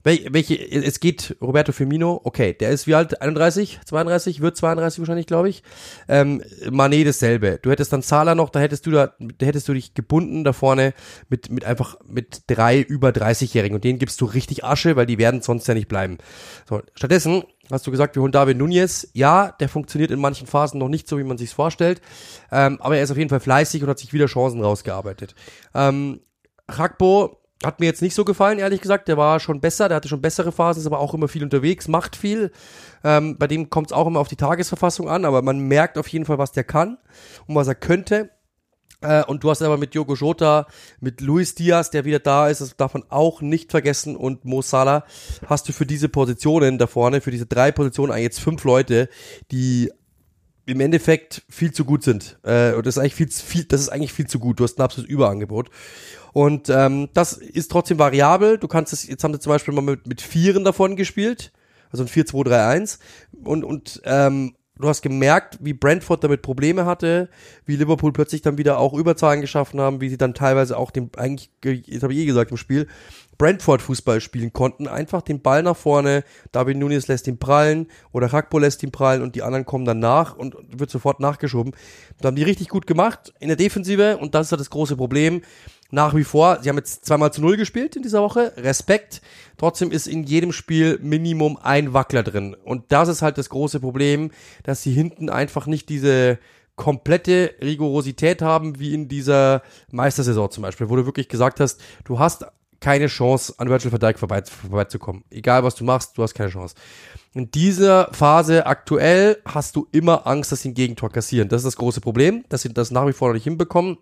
[0.04, 3.22] Wel welche, es geht Roberto Firmino, okay, der ist wie alt?
[3.22, 5.64] 31, 32, wird 32 wahrscheinlich, glaube ich.
[6.08, 7.60] Ähm, Mané dasselbe.
[7.62, 10.54] Du hättest dann Salah noch, da hättest du da, da hättest du dich gebunden da
[10.54, 10.94] vorne
[11.30, 15.18] mit, mit einfach mit drei über 30-Jährigen und denen gibst du richtig Asche, weil die
[15.18, 16.18] werden sonst ja nicht bleiben.
[16.68, 19.08] So, stattdessen hast du gesagt, wir holen David Nunez.
[19.14, 22.02] Ja, der funktioniert in manchen Phasen noch nicht so, wie man sich's vorstellt.
[22.52, 25.36] Ähm, aber er ist auf jeden Fall fleißig und hat sich wieder Chancen rausgearbeitet.
[25.74, 26.22] Ähm,
[26.68, 29.08] Rakbo hat mir jetzt nicht so gefallen, ehrlich gesagt.
[29.08, 31.88] Der war schon besser, der hatte schon bessere Phasen, ist aber auch immer viel unterwegs,
[31.88, 32.52] macht viel.
[33.04, 36.08] Ähm, bei dem kommt es auch immer auf die Tagesverfassung an, aber man merkt auf
[36.08, 36.97] jeden Fall, was der kann
[37.47, 38.32] und was er könnte.
[39.02, 40.67] Äh, und du hast aber mit Diogo Jota,
[41.00, 44.62] mit Luis Diaz, der wieder da ist, das darf man auch nicht vergessen, und Mo
[44.62, 45.06] Salah,
[45.47, 49.10] hast du für diese Positionen da vorne, für diese drei Positionen jetzt fünf Leute,
[49.52, 49.91] die
[50.67, 52.39] im Endeffekt viel zu gut sind.
[52.43, 54.60] Äh, und das ist eigentlich viel, viel, das ist eigentlich viel zu gut.
[54.60, 55.69] Du hast ein absolutes Überangebot.
[56.34, 58.58] Und ähm, das ist trotzdem variabel.
[58.58, 61.52] Du kannst es, jetzt haben sie zum Beispiel mal mit, mit Vieren davon gespielt,
[61.91, 63.00] also ein 4-2-3-1.
[63.44, 67.30] Und, und ähm, du hast gemerkt, wie Brentford damit Probleme hatte,
[67.65, 71.10] wie Liverpool plötzlich dann wieder auch Überzahlen geschaffen haben, wie sie dann teilweise auch dem,
[71.17, 72.88] eigentlich, das habe ich eh gesagt im Spiel,
[73.38, 74.88] Brentford Fußball spielen konnten.
[74.88, 79.22] Einfach den Ball nach vorne, David Nunes lässt ihn prallen oder Hakpo lässt ihn prallen
[79.22, 81.74] und die anderen kommen dann nach und wird sofort nachgeschoben.
[82.20, 84.96] Da haben die richtig gut gemacht in der Defensive und das ist ja das große
[84.96, 85.41] Problem
[85.91, 89.21] nach wie vor, sie haben jetzt zweimal zu null gespielt in dieser Woche, Respekt.
[89.58, 92.56] Trotzdem ist in jedem Spiel Minimum ein Wackler drin.
[92.63, 94.32] Und das ist halt das große Problem,
[94.63, 96.39] dass sie hinten einfach nicht diese
[96.75, 102.17] komplette Rigorosität haben, wie in dieser Meistersaison zum Beispiel, wo du wirklich gesagt hast, du
[102.17, 102.45] hast
[102.80, 105.23] keine Chance, an Virtual van Dijk vorbei, vorbeizukommen.
[105.30, 106.73] Egal was du machst, du hast keine Chance.
[107.34, 111.49] In dieser Phase aktuell hast du immer Angst, dass sie ein Gegentor kassieren.
[111.49, 113.97] Das ist das große Problem, dass sie das nach wie vor noch nicht hinbekommen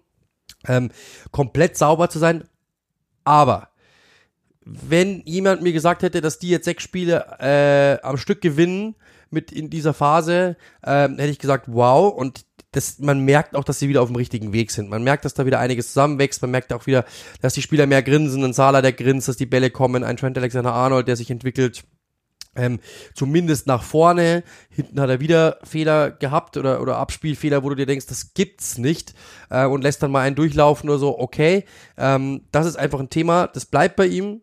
[0.67, 0.91] ähm,
[1.31, 2.43] komplett sauber zu sein.
[3.23, 3.69] Aber
[4.65, 8.95] wenn jemand mir gesagt hätte, dass die jetzt sechs Spiele äh, am Stück gewinnen
[9.31, 12.13] mit in dieser Phase, ähm, hätte ich gesagt, wow.
[12.13, 14.89] Und das, man merkt auch, dass sie wieder auf dem richtigen Weg sind.
[14.89, 16.41] Man merkt, dass da wieder einiges zusammenwächst.
[16.41, 17.05] Man merkt auch wieder,
[17.41, 18.43] dass die Spieler mehr grinsen.
[18.43, 20.03] Ein Salah, der grinst, dass die Bälle kommen.
[20.03, 21.83] Ein Trent Alexander-Arnold, der sich entwickelt.
[22.55, 22.79] Ähm,
[23.13, 24.43] zumindest nach vorne.
[24.69, 28.77] Hinten hat er wieder Fehler gehabt oder, oder Abspielfehler, wo du dir denkst, das gibt's
[28.77, 29.13] nicht
[29.49, 31.19] äh, und lässt dann mal einen durchlaufen oder so.
[31.19, 31.65] Okay,
[31.97, 34.41] ähm, das ist einfach ein Thema, das bleibt bei ihm.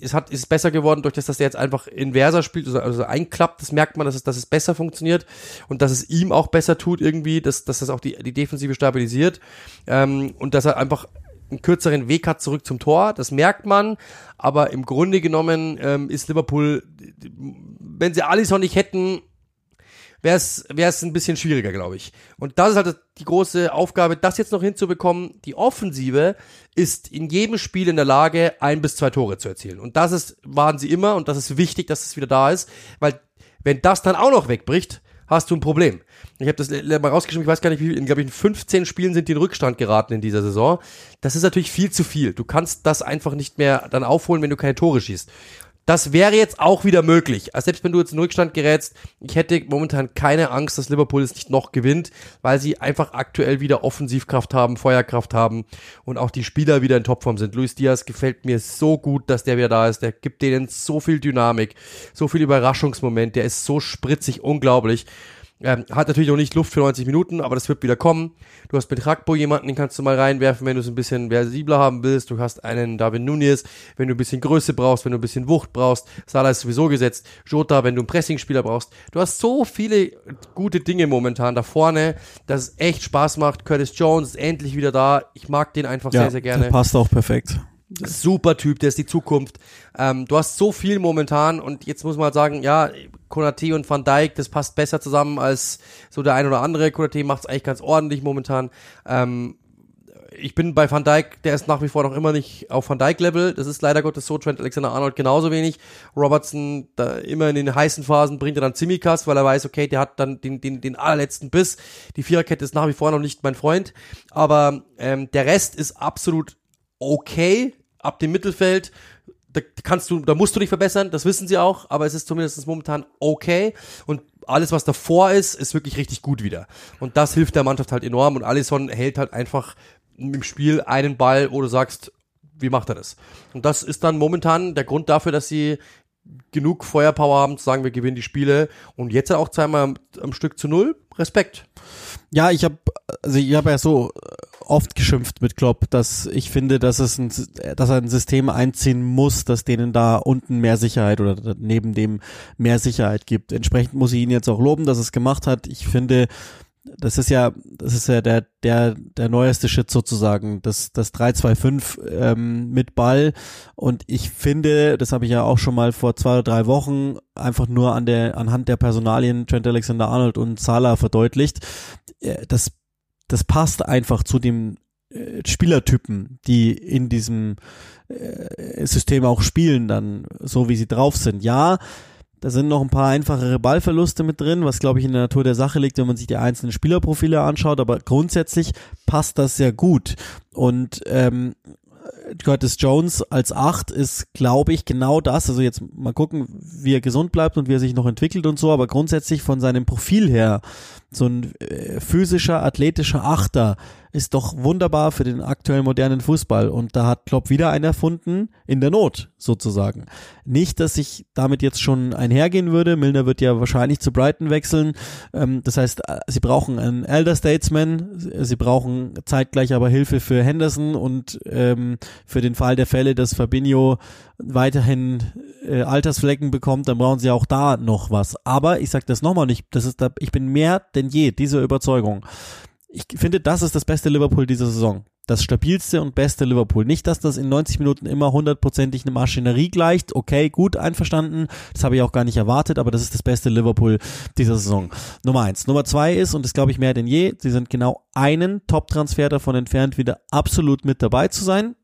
[0.00, 3.02] Es hat, ist besser geworden, durch das, dass er jetzt einfach inverser spielt, also, also
[3.02, 5.26] einklappt, das merkt man, dass es, dass es besser funktioniert
[5.68, 8.76] und dass es ihm auch besser tut irgendwie, dass, dass das auch die, die Defensive
[8.76, 9.40] stabilisiert
[9.88, 11.06] ähm, und dass er einfach
[11.50, 13.96] einen kürzeren Weg hat zurück zum Tor, das merkt man,
[14.36, 16.82] aber im Grunde genommen ähm, ist Liverpool,
[17.78, 19.22] wenn sie Alisson nicht hätten,
[20.22, 22.12] wäre es ein bisschen schwieriger, glaube ich.
[22.38, 25.40] Und das ist halt die große Aufgabe, das jetzt noch hinzubekommen.
[25.44, 26.36] Die Offensive
[26.74, 29.78] ist in jedem Spiel in der Lage, ein bis zwei Tore zu erzielen.
[29.78, 32.68] Und das ist, waren sie immer und das ist wichtig, dass es wieder da ist,
[32.98, 33.20] weil
[33.62, 36.00] wenn das dann auch noch wegbricht, hast du ein Problem.
[36.38, 38.86] Ich habe das mal rausgeschrieben, ich weiß gar nicht, wie, in, glaube ich, in 15
[38.86, 40.78] Spielen sind die in Rückstand geraten in dieser Saison.
[41.20, 42.32] Das ist natürlich viel zu viel.
[42.32, 45.30] Du kannst das einfach nicht mehr dann aufholen, wenn du keine Tore schießt.
[45.86, 47.54] Das wäre jetzt auch wieder möglich.
[47.54, 51.22] Also selbst wenn du jetzt in Rückstand gerätst, ich hätte momentan keine Angst, dass Liverpool
[51.22, 52.10] es nicht noch gewinnt,
[52.42, 55.64] weil sie einfach aktuell wieder Offensivkraft haben, Feuerkraft haben
[56.04, 57.54] und auch die Spieler wieder in Topform sind.
[57.54, 60.02] Luis Diaz gefällt mir so gut, dass der wieder da ist.
[60.02, 61.76] Der gibt denen so viel Dynamik,
[62.12, 63.36] so viel Überraschungsmoment.
[63.36, 65.06] Der ist so spritzig, unglaublich.
[65.62, 68.32] Ähm, hat natürlich noch nicht Luft für 90 Minuten, aber das wird wieder kommen.
[68.68, 71.30] Du hast mit Rakbo jemanden, den kannst du mal reinwerfen, wenn du es ein bisschen
[71.30, 72.30] versibler haben willst.
[72.30, 73.64] Du hast einen David Nunez,
[73.96, 76.06] wenn du ein bisschen Größe brauchst, wenn du ein bisschen Wucht brauchst.
[76.26, 77.26] Salah ist sowieso gesetzt.
[77.46, 78.92] Jota, wenn du einen Pressingspieler brauchst.
[79.12, 80.12] Du hast so viele
[80.54, 82.16] gute Dinge momentan da vorne,
[82.46, 83.64] dass es echt Spaß macht.
[83.64, 85.22] Curtis Jones ist endlich wieder da.
[85.32, 86.64] Ich mag den einfach ja, sehr, sehr gerne.
[86.64, 87.58] Der passt auch perfekt.
[87.88, 89.60] Super Typ, der ist die Zukunft.
[89.96, 92.90] Ähm, du hast so viel momentan und jetzt muss man halt sagen, ja,
[93.28, 95.78] Konate und Van Dijk, das passt besser zusammen als
[96.10, 96.90] so der ein oder andere.
[96.90, 98.70] Konate macht es eigentlich ganz ordentlich momentan.
[99.06, 99.56] Ähm,
[100.38, 102.98] ich bin bei Van Dijk, der ist nach wie vor noch immer nicht auf Van
[102.98, 103.54] Dijk Level.
[103.54, 104.36] Das ist leider Gottes so.
[104.36, 105.78] Trent Alexander Arnold genauso wenig.
[106.16, 109.86] Robertson, da immer in den heißen Phasen bringt er dann Zimikas, weil er weiß, okay,
[109.86, 111.76] der hat dann den, den, den allerletzten Biss.
[112.16, 113.94] Die Viererkette ist nach wie vor noch nicht mein Freund.
[114.30, 116.56] Aber ähm, der Rest ist absolut
[116.98, 118.92] okay ab dem Mittelfeld
[119.56, 122.28] da kannst du, da musst du dich verbessern, das wissen sie auch, aber es ist
[122.28, 123.72] zumindest momentan okay
[124.04, 126.66] und alles, was davor ist, ist wirklich richtig gut wieder.
[127.00, 129.74] Und das hilft der Mannschaft halt enorm und Alisson hält halt einfach
[130.16, 132.12] im Spiel einen Ball, wo du sagst,
[132.58, 133.16] wie macht er das?
[133.54, 135.78] Und das ist dann momentan der Grund dafür, dass sie
[136.52, 140.32] genug Feuerpower haben, zu sagen, wir gewinnen die Spiele und jetzt auch zweimal am, am
[140.32, 140.96] Stück zu null.
[141.18, 141.64] Respekt.
[142.30, 142.76] Ja, ich habe
[143.22, 144.12] also ich habe ja so
[144.66, 147.30] oft geschimpft mit Klopp, dass ich finde, dass es ein,
[147.76, 152.20] dass er ein System einziehen muss, das denen da unten mehr Sicherheit oder neben dem
[152.58, 153.52] mehr Sicherheit gibt.
[153.52, 155.66] Entsprechend muss ich ihn jetzt auch loben, dass es gemacht hat.
[155.66, 156.26] Ich finde,
[156.98, 162.08] das ist ja, das ist ja der, der, der neueste Shit sozusagen, das, das 3-2-5
[162.08, 163.32] ähm, mit Ball.
[163.74, 167.16] Und ich finde, das habe ich ja auch schon mal vor zwei oder drei Wochen
[167.34, 171.66] einfach nur an der, anhand der Personalien Trent Alexander-Arnold und Salah verdeutlicht.
[172.20, 172.72] Äh, das,
[173.28, 174.76] das passt einfach zu dem
[175.10, 177.56] äh, Spielertypen, die in diesem
[178.08, 181.42] äh, System auch spielen, dann so wie sie drauf sind.
[181.42, 181.78] Ja,
[182.40, 185.42] da sind noch ein paar einfachere Ballverluste mit drin, was glaube ich in der Natur
[185.42, 188.72] der Sache liegt, wenn man sich die einzelnen Spielerprofile anschaut, aber grundsätzlich
[189.06, 190.16] passt das sehr gut.
[190.52, 191.54] Und ähm,
[192.42, 195.48] Curtis Jones als Acht ist, glaube ich, genau das.
[195.48, 198.58] Also jetzt mal gucken, wie er gesund bleibt und wie er sich noch entwickelt und
[198.58, 200.60] so, aber grundsätzlich von seinem Profil her
[201.10, 203.76] so ein äh, physischer, athletischer Achter
[204.16, 206.70] ist doch wunderbar für den aktuellen modernen Fußball.
[206.70, 210.06] Und da hat Klopp wieder einen erfunden, in der Not sozusagen.
[210.46, 212.96] Nicht, dass ich damit jetzt schon einhergehen würde.
[212.96, 214.94] Milner wird ja wahrscheinlich zu Brighton wechseln.
[215.34, 218.08] Ähm, das heißt, äh, sie brauchen einen Elder Statesman.
[218.16, 223.34] Sie brauchen zeitgleich aber Hilfe für Henderson und ähm, für den Fall der Fälle, dass
[223.34, 223.98] Fabinho
[224.38, 225.22] weiterhin
[225.66, 228.36] äh, Altersflecken bekommt, dann brauchen sie auch da noch was.
[228.44, 231.60] Aber ich sage das nochmal nicht, das ist da, ich bin mehr denn je dieser
[231.62, 232.24] Überzeugung
[232.96, 235.04] ich finde, das ist das beste Liverpool dieser Saison.
[235.26, 236.84] Das stabilste und beste Liverpool.
[236.84, 240.14] Nicht, dass das in 90 Minuten immer hundertprozentig eine Maschinerie gleicht.
[240.14, 241.48] Okay, gut, einverstanden.
[241.74, 243.98] Das habe ich auch gar nicht erwartet, aber das ist das beste Liverpool
[244.38, 244.90] dieser Saison.
[245.24, 245.66] Nummer eins.
[245.66, 249.28] Nummer zwei ist, und das glaube ich mehr denn je, sie sind genau einen Top-Transfer
[249.28, 251.74] davon entfernt, wieder absolut mit dabei zu sein.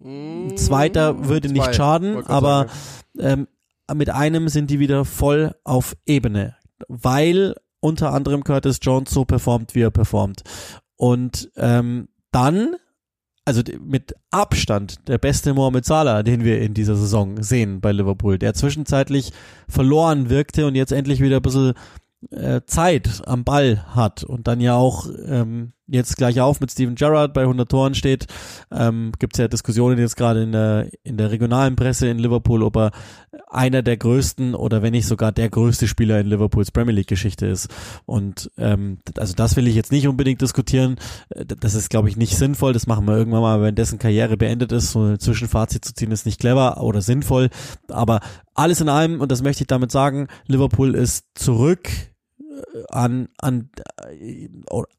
[0.00, 2.66] Mm, Zweiter würde nicht schaden, aber
[3.18, 3.48] ähm,
[3.94, 6.56] mit einem sind die wieder voll auf Ebene.
[6.88, 10.42] Weil unter anderem Curtis Jones so performt, wie er performt.
[10.96, 12.76] Und ähm, dann,
[13.44, 18.38] also mit Abstand der beste Mohamed Salah, den wir in dieser Saison sehen bei Liverpool,
[18.38, 19.32] der zwischenzeitlich
[19.68, 21.74] verloren wirkte und jetzt endlich wieder ein bisschen
[22.30, 26.94] äh, Zeit am Ball hat und dann ja auch ähm, jetzt gleich auf mit Steven
[26.94, 28.26] Gerrard bei 100 Toren steht.
[28.70, 32.62] Ähm, Gibt es ja Diskussionen jetzt gerade in der, in der regionalen Presse in Liverpool,
[32.62, 32.90] ob er
[33.48, 37.46] einer der größten oder wenn nicht sogar der größte Spieler in Liverpools Premier League Geschichte
[37.46, 37.68] ist.
[38.04, 40.96] Und ähm, also das will ich jetzt nicht unbedingt diskutieren.
[41.28, 42.72] Das ist, glaube ich, nicht sinnvoll.
[42.72, 44.92] Das machen wir irgendwann mal, wenn dessen Karriere beendet ist.
[44.92, 47.48] So ein Zwischenfazit zu ziehen ist nicht clever oder sinnvoll.
[47.88, 48.20] Aber
[48.54, 51.88] alles in allem, und das möchte ich damit sagen, Liverpool ist zurück
[52.88, 53.70] an, an,
[54.08, 54.48] äh,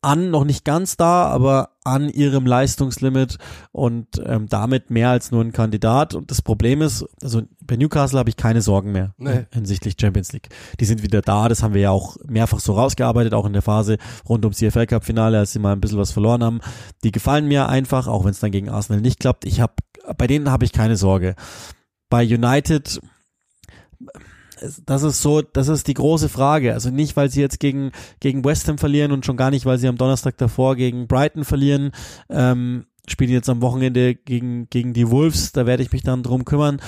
[0.02, 3.38] an, noch nicht ganz da, aber an ihrem Leistungslimit
[3.71, 6.13] und ähm, damit mehr als nur ein Kandidat.
[6.13, 9.45] Und das Problem ist, also bei Newcastle habe ich keine Sorgen mehr nee.
[9.52, 10.49] hinsichtlich Champions League.
[10.80, 13.62] Die sind wieder da, das haben wir ja auch mehrfach so rausgearbeitet, auch in der
[13.62, 13.97] Phase
[14.28, 16.60] rund ums CFL Cup Finale, als sie mal ein bisschen was verloren haben.
[17.04, 19.45] Die gefallen mir einfach, auch wenn es dann gegen Arsenal nicht klappt.
[19.45, 19.73] Ich habe,
[20.17, 21.36] bei denen habe ich keine Sorge.
[22.10, 22.99] Bei United
[24.86, 26.74] das ist so, das ist die große Frage.
[26.74, 29.78] Also nicht, weil sie jetzt gegen, gegen West Ham verlieren und schon gar nicht, weil
[29.78, 31.91] sie am Donnerstag davor gegen Brighton verlieren.
[32.30, 36.45] Ähm, spielen jetzt am Wochenende gegen, gegen die Wolves, da werde ich mich dann drum
[36.45, 36.82] kümmern.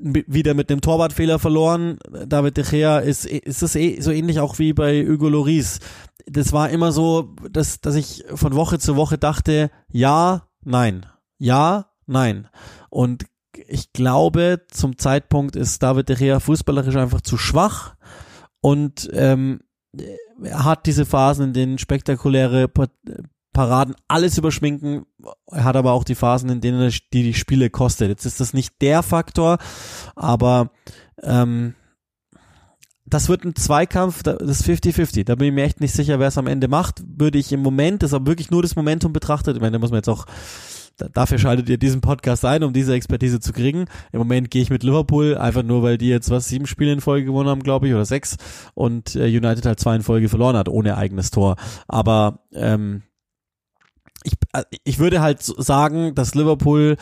[0.00, 1.98] Wieder mit dem Torwartfehler verloren.
[2.26, 5.80] David De Gea ist, ist das eh so ähnlich auch wie bei Hugo Loris.
[6.26, 11.06] Das war immer so, dass, dass ich von Woche zu Woche dachte, ja, nein,
[11.38, 12.48] ja, nein.
[12.90, 13.24] Und
[13.66, 17.94] ich glaube, zum Zeitpunkt ist David de Gea fußballerisch einfach zu schwach
[18.60, 19.60] und ähm,
[20.42, 22.70] er hat diese Phasen, in denen spektakuläre
[23.52, 25.04] Paraden alles überschminken.
[25.50, 28.08] Er hat aber auch die Phasen, in denen er die, die Spiele kostet.
[28.08, 29.58] Jetzt ist das nicht der Faktor,
[30.14, 30.70] aber
[31.22, 31.74] ähm,
[33.04, 35.24] das wird ein Zweikampf, das ist 50-50.
[35.24, 37.02] Da bin ich mir echt nicht sicher, wer es am Ende macht.
[37.06, 39.56] Würde ich im Moment, das ist aber wirklich nur das Momentum betrachtet.
[39.56, 40.26] Ich meine, da muss man jetzt auch
[41.12, 43.86] dafür schaltet ihr diesen Podcast ein, um diese Expertise zu kriegen.
[44.12, 47.00] Im Moment gehe ich mit Liverpool, einfach nur, weil die jetzt was sieben Spiele in
[47.00, 48.36] Folge gewonnen haben, glaube ich, oder sechs
[48.74, 51.56] und äh, United halt zwei in Folge verloren hat, ohne eigenes Tor.
[51.86, 53.02] Aber ähm,
[54.24, 56.96] ich, äh, ich würde halt sagen, dass Liverpool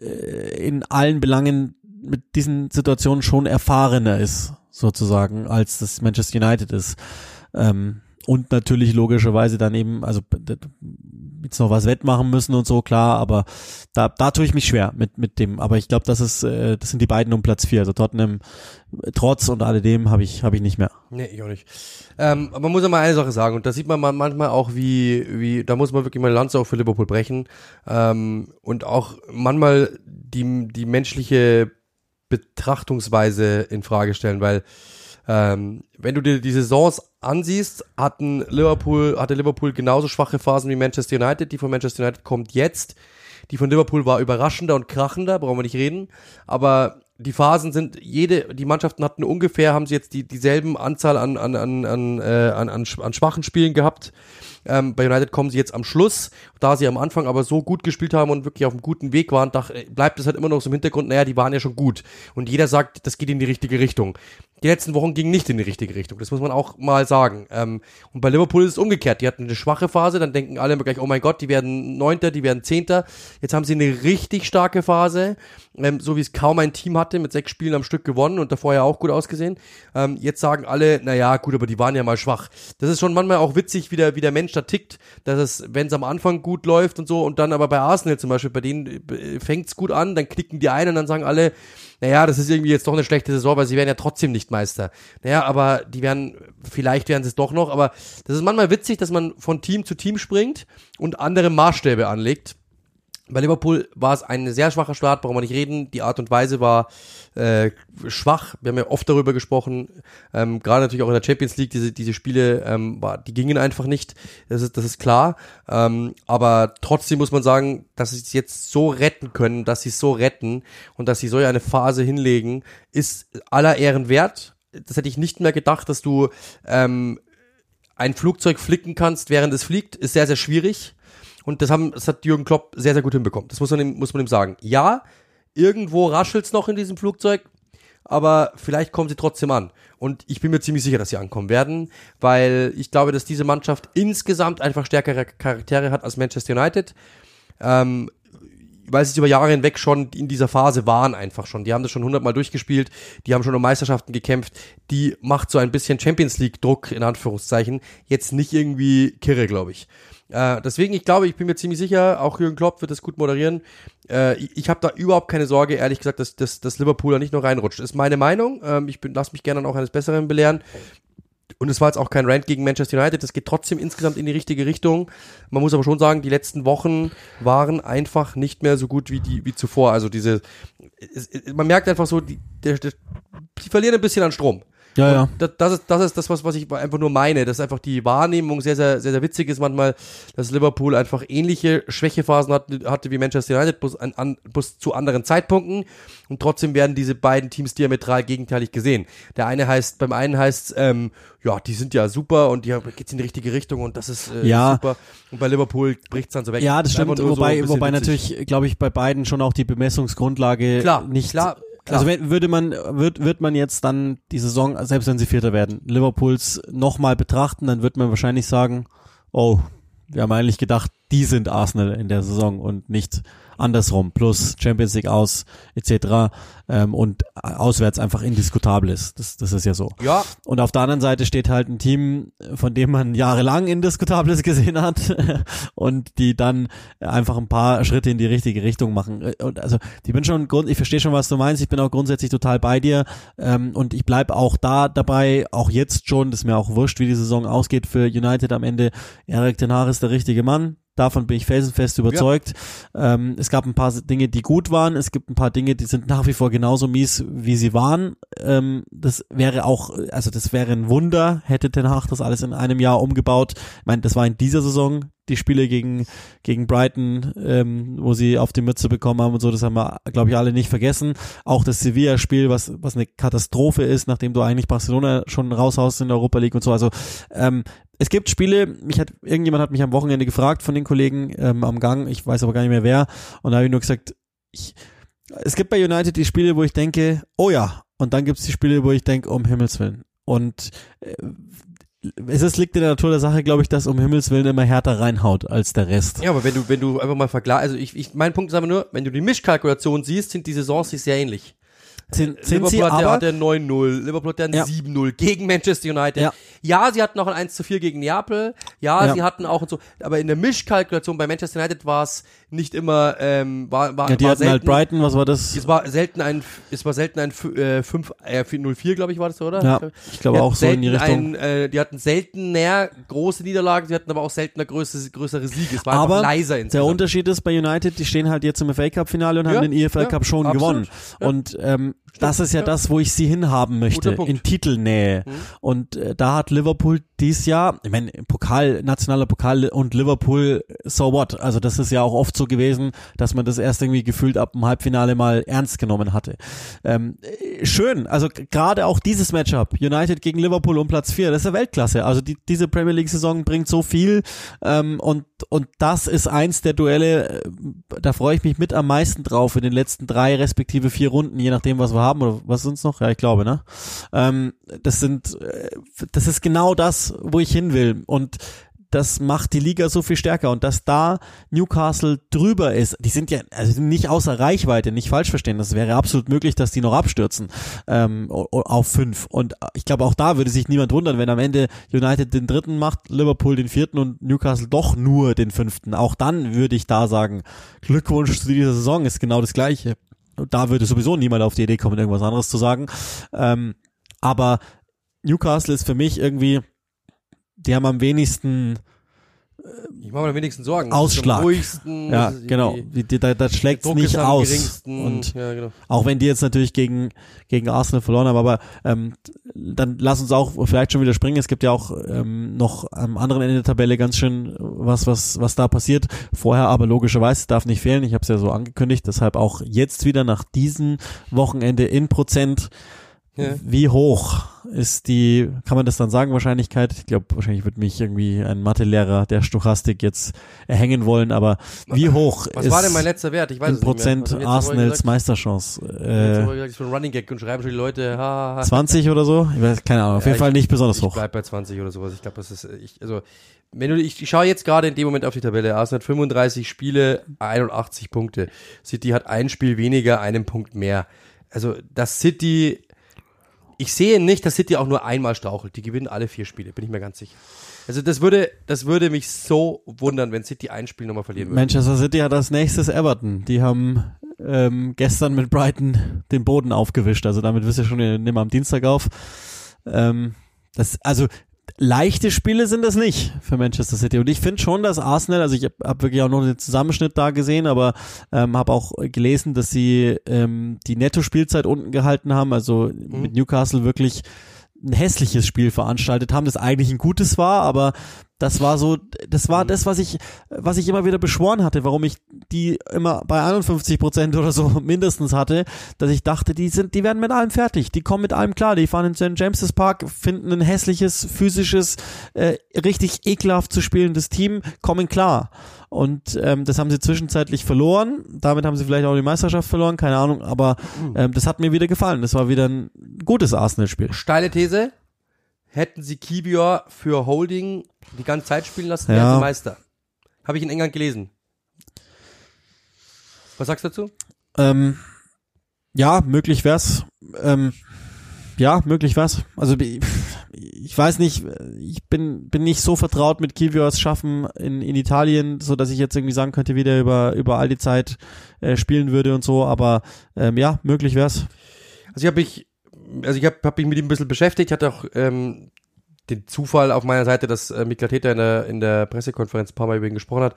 [0.00, 6.72] äh, in allen Belangen mit diesen Situationen schon erfahrener ist, sozusagen, als das Manchester United
[6.72, 6.96] ist.
[7.54, 10.20] Ähm, und natürlich logischerweise dann eben, also
[11.42, 13.44] jetzt noch was wettmachen müssen und so, klar, aber
[13.92, 16.76] da, da tue ich mich schwer mit, mit dem, aber ich glaube, das ist, äh,
[16.76, 18.40] das sind die beiden um Platz vier, also Tottenham,
[19.14, 20.90] trotz und alledem habe ich, habe ich nicht mehr.
[21.10, 21.66] Nee, ich auch nicht.
[22.18, 24.74] Ähm, aber man muss ja mal eine Sache sagen, und da sieht man manchmal auch,
[24.74, 27.48] wie, wie, da muss man wirklich mal Lanze auch für Liverpool brechen,
[27.86, 31.70] ähm, und auch manchmal die, die menschliche
[32.28, 34.62] Betrachtungsweise in Frage stellen, weil,
[35.28, 40.76] ähm, wenn du dir die Saisons ansiehst, hatten Liverpool, hatte Liverpool genauso schwache Phasen wie
[40.76, 41.52] Manchester United.
[41.52, 42.96] Die von Manchester United kommt jetzt.
[43.50, 46.08] Die von Liverpool war überraschender und krachender, brauchen wir nicht reden.
[46.46, 51.16] Aber die Phasen sind, jede, die Mannschaften hatten ungefähr, haben sie jetzt die, dieselben Anzahl
[51.16, 54.12] an, an, an, an, äh, an, an, an schwachen Spielen gehabt.
[54.66, 57.82] Ähm, bei United kommen sie jetzt am Schluss, da sie am Anfang aber so gut
[57.82, 60.60] gespielt haben und wirklich auf einem guten Weg waren, da bleibt es halt immer noch
[60.60, 62.02] so im Hintergrund, naja, die waren ja schon gut.
[62.34, 64.16] Und jeder sagt, das geht in die richtige Richtung.
[64.62, 66.20] Die letzten Wochen gingen nicht in die richtige Richtung.
[66.20, 67.46] Das muss man auch mal sagen.
[67.50, 67.80] Ähm,
[68.12, 69.20] und bei Liverpool ist es umgekehrt.
[69.20, 71.98] Die hatten eine schwache Phase, dann denken alle immer gleich, oh mein Gott, die werden
[71.98, 73.04] Neunter, die werden Zehnter.
[73.40, 75.36] Jetzt haben sie eine richtig starke Phase,
[75.76, 78.52] ähm, so wie es kaum ein Team hatte, mit sechs Spielen am Stück gewonnen und
[78.52, 79.56] davor ja auch gut ausgesehen.
[79.96, 82.48] Ähm, jetzt sagen alle, naja, gut, aber die waren ja mal schwach.
[82.78, 85.64] Das ist schon manchmal auch witzig, wie der, wie der Mensch da tickt, dass es,
[85.68, 88.50] wenn es am Anfang gut läuft und so, und dann aber bei Arsenal zum Beispiel,
[88.50, 91.52] bei denen äh, fängt's gut an, dann knicken die ein und dann sagen alle,
[92.00, 94.50] naja, das ist irgendwie jetzt doch eine schlechte Saison, weil sie werden ja trotzdem nicht
[94.50, 94.90] Meister.
[95.22, 96.36] Naja, aber die werden,
[96.68, 97.92] vielleicht werden sie es doch noch, aber
[98.24, 100.66] das ist manchmal witzig, dass man von Team zu Team springt
[100.98, 102.56] und andere Maßstäbe anlegt.
[103.32, 105.90] Bei Liverpool war es ein sehr schwacher Start, brauchen wir nicht reden.
[105.90, 106.88] Die Art und Weise war
[107.34, 107.70] äh,
[108.08, 108.54] schwach.
[108.60, 109.88] Wir haben ja oft darüber gesprochen.
[110.34, 113.58] Ähm, Gerade natürlich auch in der Champions League, diese, diese Spiele, ähm, war, die gingen
[113.58, 114.14] einfach nicht.
[114.48, 115.36] Das ist, das ist klar.
[115.68, 119.88] Ähm, aber trotzdem muss man sagen, dass sie es jetzt so retten können, dass sie
[119.88, 120.62] es so retten
[120.94, 124.54] und dass sie so eine Phase hinlegen, ist aller Ehren wert.
[124.72, 126.28] Das hätte ich nicht mehr gedacht, dass du
[126.66, 127.18] ähm,
[127.96, 130.94] ein Flugzeug flicken kannst, während es fliegt, ist sehr, sehr schwierig.
[131.44, 133.48] Und das, haben, das hat Jürgen Klopp sehr, sehr gut hinbekommen.
[133.48, 134.56] Das muss man ihm, muss man ihm sagen.
[134.60, 135.02] Ja,
[135.54, 137.42] irgendwo raschelt's noch in diesem Flugzeug,
[138.04, 139.72] aber vielleicht kommen sie trotzdem an.
[139.98, 143.44] Und ich bin mir ziemlich sicher, dass sie ankommen werden, weil ich glaube, dass diese
[143.44, 146.94] Mannschaft insgesamt einfach stärkere Charaktere hat als Manchester United.
[147.60, 148.10] Ähm,
[148.92, 151.64] weil sie über Jahre hinweg schon in dieser Phase waren einfach schon.
[151.64, 152.90] Die haben das schon hundertmal durchgespielt,
[153.26, 154.52] die haben schon um Meisterschaften gekämpft,
[154.90, 159.72] die macht so ein bisschen Champions League Druck in Anführungszeichen jetzt nicht irgendwie kirre, glaube
[159.72, 159.88] ich.
[160.32, 163.18] Äh, deswegen, ich glaube, ich bin mir ziemlich sicher, auch Jürgen Klopp wird das gut
[163.18, 163.60] moderieren.
[164.08, 167.18] Äh, ich ich habe da überhaupt keine Sorge, ehrlich gesagt, dass, dass, dass Liverpool da
[167.18, 167.80] nicht noch reinrutscht.
[167.80, 168.60] Ist meine Meinung.
[168.64, 170.62] Ähm, ich lasse mich gerne auch eines Besseren belehren.
[171.62, 174.26] Und es war jetzt auch kein Rant gegen Manchester United, das geht trotzdem insgesamt in
[174.26, 175.08] die richtige Richtung.
[175.48, 179.20] Man muss aber schon sagen, die letzten Wochen waren einfach nicht mehr so gut wie
[179.20, 179.92] die wie zuvor.
[179.92, 180.42] Also diese,
[180.98, 182.90] es, man merkt einfach so, die, der, der,
[183.62, 184.64] die verlieren ein bisschen an Strom.
[184.96, 185.28] Ja, ja.
[185.38, 187.44] Das, das, ist, das ist das, was, was ich einfach nur meine.
[187.44, 189.94] Dass einfach die Wahrnehmung sehr, sehr, sehr, sehr witzig ist manchmal,
[190.36, 194.92] dass Liverpool einfach ähnliche Schwächephasen hatte, hatte wie Manchester United, bloß, an, an, bloß zu
[194.94, 195.84] anderen Zeitpunkten.
[196.28, 199.06] Und trotzdem werden diese beiden Teams diametral gegenteilig gesehen.
[199.36, 201.10] Der eine heißt, beim einen heißt ähm,
[201.44, 204.30] ja, die sind ja super und die geht's in die richtige Richtung und das ist
[204.32, 204.72] äh, Ja.
[204.74, 204.96] super.
[205.30, 206.62] Und bei Liverpool bricht's dann so weg.
[206.62, 207.08] Ja, das stimmt.
[207.08, 208.28] nur so Wobei, wobei witzig.
[208.32, 211.30] natürlich, glaube ich, bei beiden schon auch die Bemessungsgrundlage Klar, nicht.
[211.30, 212.00] klar, klar.
[212.00, 215.52] Also wenn, würde man, wird, wird man jetzt dann die Saison, selbst wenn sie Vierter
[215.52, 218.86] werden, Liverpools nochmal betrachten, dann wird man wahrscheinlich sagen,
[219.32, 219.60] oh,
[220.08, 223.22] wir haben eigentlich gedacht, die sind Arsenal in der Saison und nicht
[223.58, 226.32] andersrum, plus Champions League aus, etc.
[226.68, 229.18] Ähm, und auswärts einfach indiskutabel ist.
[229.18, 229.90] Das, das ist ja so.
[230.02, 234.42] Ja, Und auf der anderen Seite steht halt ein Team, von dem man jahrelang Indiskutables
[234.44, 235.14] gesehen hat
[235.74, 236.68] und die dann
[237.00, 239.32] einfach ein paar Schritte in die richtige Richtung machen.
[239.42, 241.62] Und also ich bin schon, grund- ich verstehe schon, was du meinst.
[241.62, 243.04] Ich bin auch grundsätzlich total bei dir
[243.38, 246.30] ähm, und ich bleib auch da dabei, auch jetzt schon.
[246.30, 248.90] Das ist mir auch wurscht, wie die Saison ausgeht für United am Ende.
[249.26, 250.76] Erik Ten Hag ist der richtige Mann.
[250.94, 252.52] Davon bin ich felsenfest überzeugt.
[252.94, 254.94] Ähm, es gab ein paar Dinge, die gut waren.
[254.94, 258.16] Es gibt ein paar Dinge, die sind nach wie vor genauso mies, wie sie waren.
[258.38, 262.52] Ähm, das wäre auch, also das wäre ein Wunder, hätte Ten Hag das alles in
[262.52, 263.54] einem Jahr umgebaut.
[263.56, 266.06] Ich meine, das war in dieser Saison die Spiele gegen
[266.42, 269.98] gegen Brighton, ähm, wo sie auf die Mütze bekommen haben und so, das haben wir,
[270.12, 271.14] glaube ich, alle nicht vergessen.
[271.44, 276.08] Auch das Sevilla-Spiel, was was eine Katastrophe ist, nachdem du eigentlich Barcelona schon raushaust in
[276.08, 276.72] der Europa League und so.
[276.72, 276.90] Also
[277.30, 277.64] ähm,
[277.98, 281.62] es gibt Spiele, mich hat, irgendjemand hat mich am Wochenende gefragt von den Kollegen ähm,
[281.62, 283.06] am Gang, ich weiß aber gar nicht mehr wer,
[283.42, 284.14] und da habe ich nur gesagt,
[284.50, 284.74] ich,
[285.44, 288.44] es gibt bei United die Spiele, wo ich denke, oh ja, und dann gibt es
[288.44, 290.02] die Spiele, wo ich denke, um Himmels Willen.
[290.24, 291.14] Und äh,
[292.26, 294.64] es ist, liegt in der Natur der Sache, glaube ich, dass um Himmels Willen immer
[294.64, 296.22] härter reinhaut als der Rest.
[296.22, 298.56] Ja, aber wenn du, wenn du einfach mal vergleichst, also ich, ich, mein Punkt ist
[298.56, 301.54] aber nur, wenn du die Mischkalkulation siehst, sind die Saisons sich sehr ähnlich.
[302.10, 304.64] Sind, sind Liverpool sie hat, aber, hat ja 9-0, Liverpool hat ein Ja.
[304.64, 306.22] 7-0 gegen Manchester United.
[306.22, 306.32] Ja.
[306.62, 306.90] Ja.
[306.92, 308.54] sie hatten noch ein 1 zu 4 gegen Neapel.
[308.80, 309.14] Ja, Ja.
[309.14, 309.78] sie hatten auch und so.
[310.00, 314.16] Aber in der Mischkalkulation bei Manchester United war es nicht immer, ähm, war, war, ja,
[314.16, 315.56] die war hatten halt Brighton, was war das?
[315.56, 319.28] Es war selten ein, es war selten ein äh, 5, äh, 0-4, glaube ich, war
[319.28, 319.62] das, so, oder?
[319.62, 319.80] Ja,
[320.12, 321.34] ich glaube auch so in die selten Richtung.
[321.36, 325.76] Ein, äh, die hatten seltener große Niederlagen, sie hatten aber auch seltener größere, größere Siege.
[325.76, 326.90] Es war aber leiser der insgesamt.
[326.90, 329.62] Unterschied ist bei United, die stehen halt jetzt im FA Cup Finale und Ja, haben
[329.62, 330.88] den EFL ja, Cup schon absolut, gewonnen.
[331.20, 332.66] Und ähm, das ist ja, ja.
[332.66, 335.24] das, wo ich sie hinhaben möchte, in Titelnähe.
[335.60, 341.12] Und äh, da hat Liverpool dies Jahr, ich meine, Pokal, nationaler Pokal und Liverpool, so
[341.12, 341.40] what?
[341.40, 344.52] Also das ist ja auch oft so gewesen, dass man das erst irgendwie gefühlt ab
[344.52, 346.36] dem Halbfinale mal ernst genommen hatte.
[346.84, 351.42] Ähm, äh, schön, also gerade auch dieses Matchup, United gegen Liverpool um Platz 4, das
[351.42, 352.04] ist ja Weltklasse.
[352.04, 354.22] Also die, diese Premier League Saison bringt so viel
[354.62, 357.50] ähm, und und das ist eins der Duelle, äh,
[358.00, 361.38] da freue ich mich mit am meisten drauf in den letzten drei respektive vier Runden,
[361.38, 363.00] je nachdem was wir haben oder was sind's noch?
[363.00, 363.62] Ja, ich glaube, ne?
[364.12, 365.70] Ähm, das sind, äh,
[366.12, 368.38] das ist genau das, wo ich hin will und
[368.92, 371.18] das macht die Liga so viel stärker und dass da
[371.50, 375.94] Newcastle drüber ist, die sind ja also nicht außer Reichweite, nicht falsch verstehen, das wäre
[375.94, 377.48] absolut möglich, dass die noch abstürzen
[377.86, 381.68] ähm, auf fünf und ich glaube auch da würde sich niemand wundern, wenn am Ende
[381.92, 385.94] United den dritten macht, Liverpool den vierten und Newcastle doch nur den fünften.
[385.94, 387.42] Auch dann würde ich da sagen,
[387.80, 389.94] Glückwunsch zu dieser Saison ist genau das gleiche.
[390.50, 392.86] Da würde sowieso niemand auf die Idee kommen, irgendwas anderes zu sagen.
[393.32, 393.74] Ähm,
[394.20, 394.58] aber
[395.22, 396.60] Newcastle ist für mich irgendwie,
[397.56, 398.78] die haben am wenigsten
[400.00, 400.92] Ich mache mir am wenigsten Sorgen.
[400.92, 401.44] Ausschlag.
[401.84, 402.76] Ja, genau.
[403.20, 404.82] Da, da schlägt's Druck nicht aus.
[404.84, 405.72] Und ja, genau.
[405.88, 407.10] auch wenn die jetzt natürlich gegen,
[407.48, 409.14] gegen Arsenal verloren haben, aber ähm,
[409.54, 411.36] dann lass uns auch vielleicht schon wieder springen.
[411.36, 415.38] Es gibt ja auch ähm, noch am anderen Ende der Tabelle ganz schön was, was,
[415.40, 416.06] was da passiert.
[416.32, 418.02] Vorher aber logischerweise darf nicht fehlen.
[418.02, 420.98] Ich habe es ja so angekündigt, deshalb auch jetzt wieder nach diesem
[421.30, 422.70] Wochenende in Prozent.
[423.34, 423.54] Ja.
[423.64, 426.92] Wie hoch ist die, kann man das dann sagen, Wahrscheinlichkeit?
[426.92, 430.34] Ich glaube, wahrscheinlich wird mich irgendwie ein Mathelehrer der Stochastik jetzt
[430.66, 433.50] erhängen wollen, aber wie hoch Was ist war denn mein letzter Wert?
[433.50, 433.80] Ich weiß in.
[433.80, 435.06] Prozent jetzt Arsenals gesagt?
[435.06, 435.80] Meisterchance?
[435.82, 438.62] Äh, gesagt, schon ein Running Gag und schreiben schon die Leute, ha, ha, ha.
[438.62, 439.48] 20 oder so?
[439.56, 441.14] Ich weiß, keine Ahnung, auf Ja, jeden Fall ich- nicht besonders Ich hoch.
[441.14, 442.12] bleib bei 20 oder sowas.
[442.12, 443.22] Ich glaube, das ist, ich, also,
[443.72, 445.74] wenn du, ich, ich schaue jetzt gerade in dem Moment auf die Tabelle.
[445.76, 448.48] Arsenal hat 35 Spiele, 81 Punkte.
[448.84, 451.06] City hat ein Spiel weniger, einen Punkt mehr.
[451.48, 452.82] Also, das City,
[453.82, 455.74] ich sehe nicht, dass City auch nur einmal strauchelt.
[455.74, 457.34] Die gewinnen alle vier Spiele, bin ich mir ganz sicher.
[457.88, 461.60] Also, das würde, das würde mich so wundern, wenn City ein Spiel nochmal verlieren würde.
[461.60, 463.44] Manchester City hat als nächstes Everton.
[463.44, 464.04] Die haben
[464.38, 467.26] ähm, gestern mit Brighton den Boden aufgewischt.
[467.26, 469.08] Also damit wisst ihr schon, ihr nehmen am Dienstag auf.
[469.84, 470.36] Ähm,
[470.74, 471.26] das, also
[471.78, 474.18] leichte Spiele sind das nicht für Manchester City.
[474.18, 477.16] Und ich finde schon, dass Arsenal, also ich habe hab wirklich auch noch den Zusammenschnitt
[477.16, 477.94] da gesehen, aber
[478.30, 483.22] ähm, habe auch gelesen, dass sie ähm, die Netto-Spielzeit unten gehalten haben, also mhm.
[483.22, 484.22] mit Newcastle wirklich
[484.84, 487.92] ein hässliches Spiel veranstaltet haben, das eigentlich ein gutes war, aber
[488.42, 490.18] das war so, das war das, was ich,
[490.50, 492.16] was ich immer wieder beschworen hatte, warum ich
[492.50, 495.64] die immer bei 51 Prozent oder so mindestens hatte,
[495.98, 498.74] dass ich dachte, die sind, die werden mit allem fertig, die kommen mit allem klar,
[498.74, 499.38] die fahren in St.
[499.38, 501.96] James's Park, finden ein hässliches, physisches,
[502.34, 505.50] äh, richtig ekelhaft zu spielendes Team, kommen klar.
[505.88, 508.24] Und ähm, das haben sie zwischenzeitlich verloren.
[508.28, 510.40] Damit haben sie vielleicht auch die Meisterschaft verloren, keine Ahnung.
[510.40, 511.14] Aber hm.
[511.16, 512.22] ähm, das hat mir wieder gefallen.
[512.22, 512.90] Das war wieder ein
[513.26, 514.10] gutes Arsenal-Spiel.
[514.12, 514.90] Steile These.
[515.74, 519.34] Hätten sie Kibior für Holding die ganze Zeit spielen lassen, wären ja.
[519.34, 519.78] sie Meister.
[520.44, 521.30] Habe ich in England gelesen.
[523.56, 524.10] Was sagst du dazu?
[524.58, 524.98] Ähm,
[525.94, 527.06] ja, möglich wär's.
[527.40, 527.72] Ähm,
[528.58, 529.44] ja, möglich was.
[529.56, 531.44] Also ich weiß nicht,
[531.78, 535.98] ich bin bin nicht so vertraut mit Kiviors Schaffen in, in Italien, so dass ich
[535.98, 538.18] jetzt irgendwie sagen könnte, wie der über über all die Zeit
[538.60, 539.64] äh, spielen würde und so.
[539.64, 540.02] Aber
[540.36, 541.46] ähm, ja, möglich wär's.
[542.08, 542.66] Also ich habe mich,
[543.24, 545.70] also ich habe hab mich mit ihm ein bisschen beschäftigt, hatte auch ähm,
[546.30, 549.74] den Zufall auf meiner Seite, dass äh, Mikla Täter in der, in der Pressekonferenz ein
[549.74, 550.54] paar Mal über ihn gesprochen hat.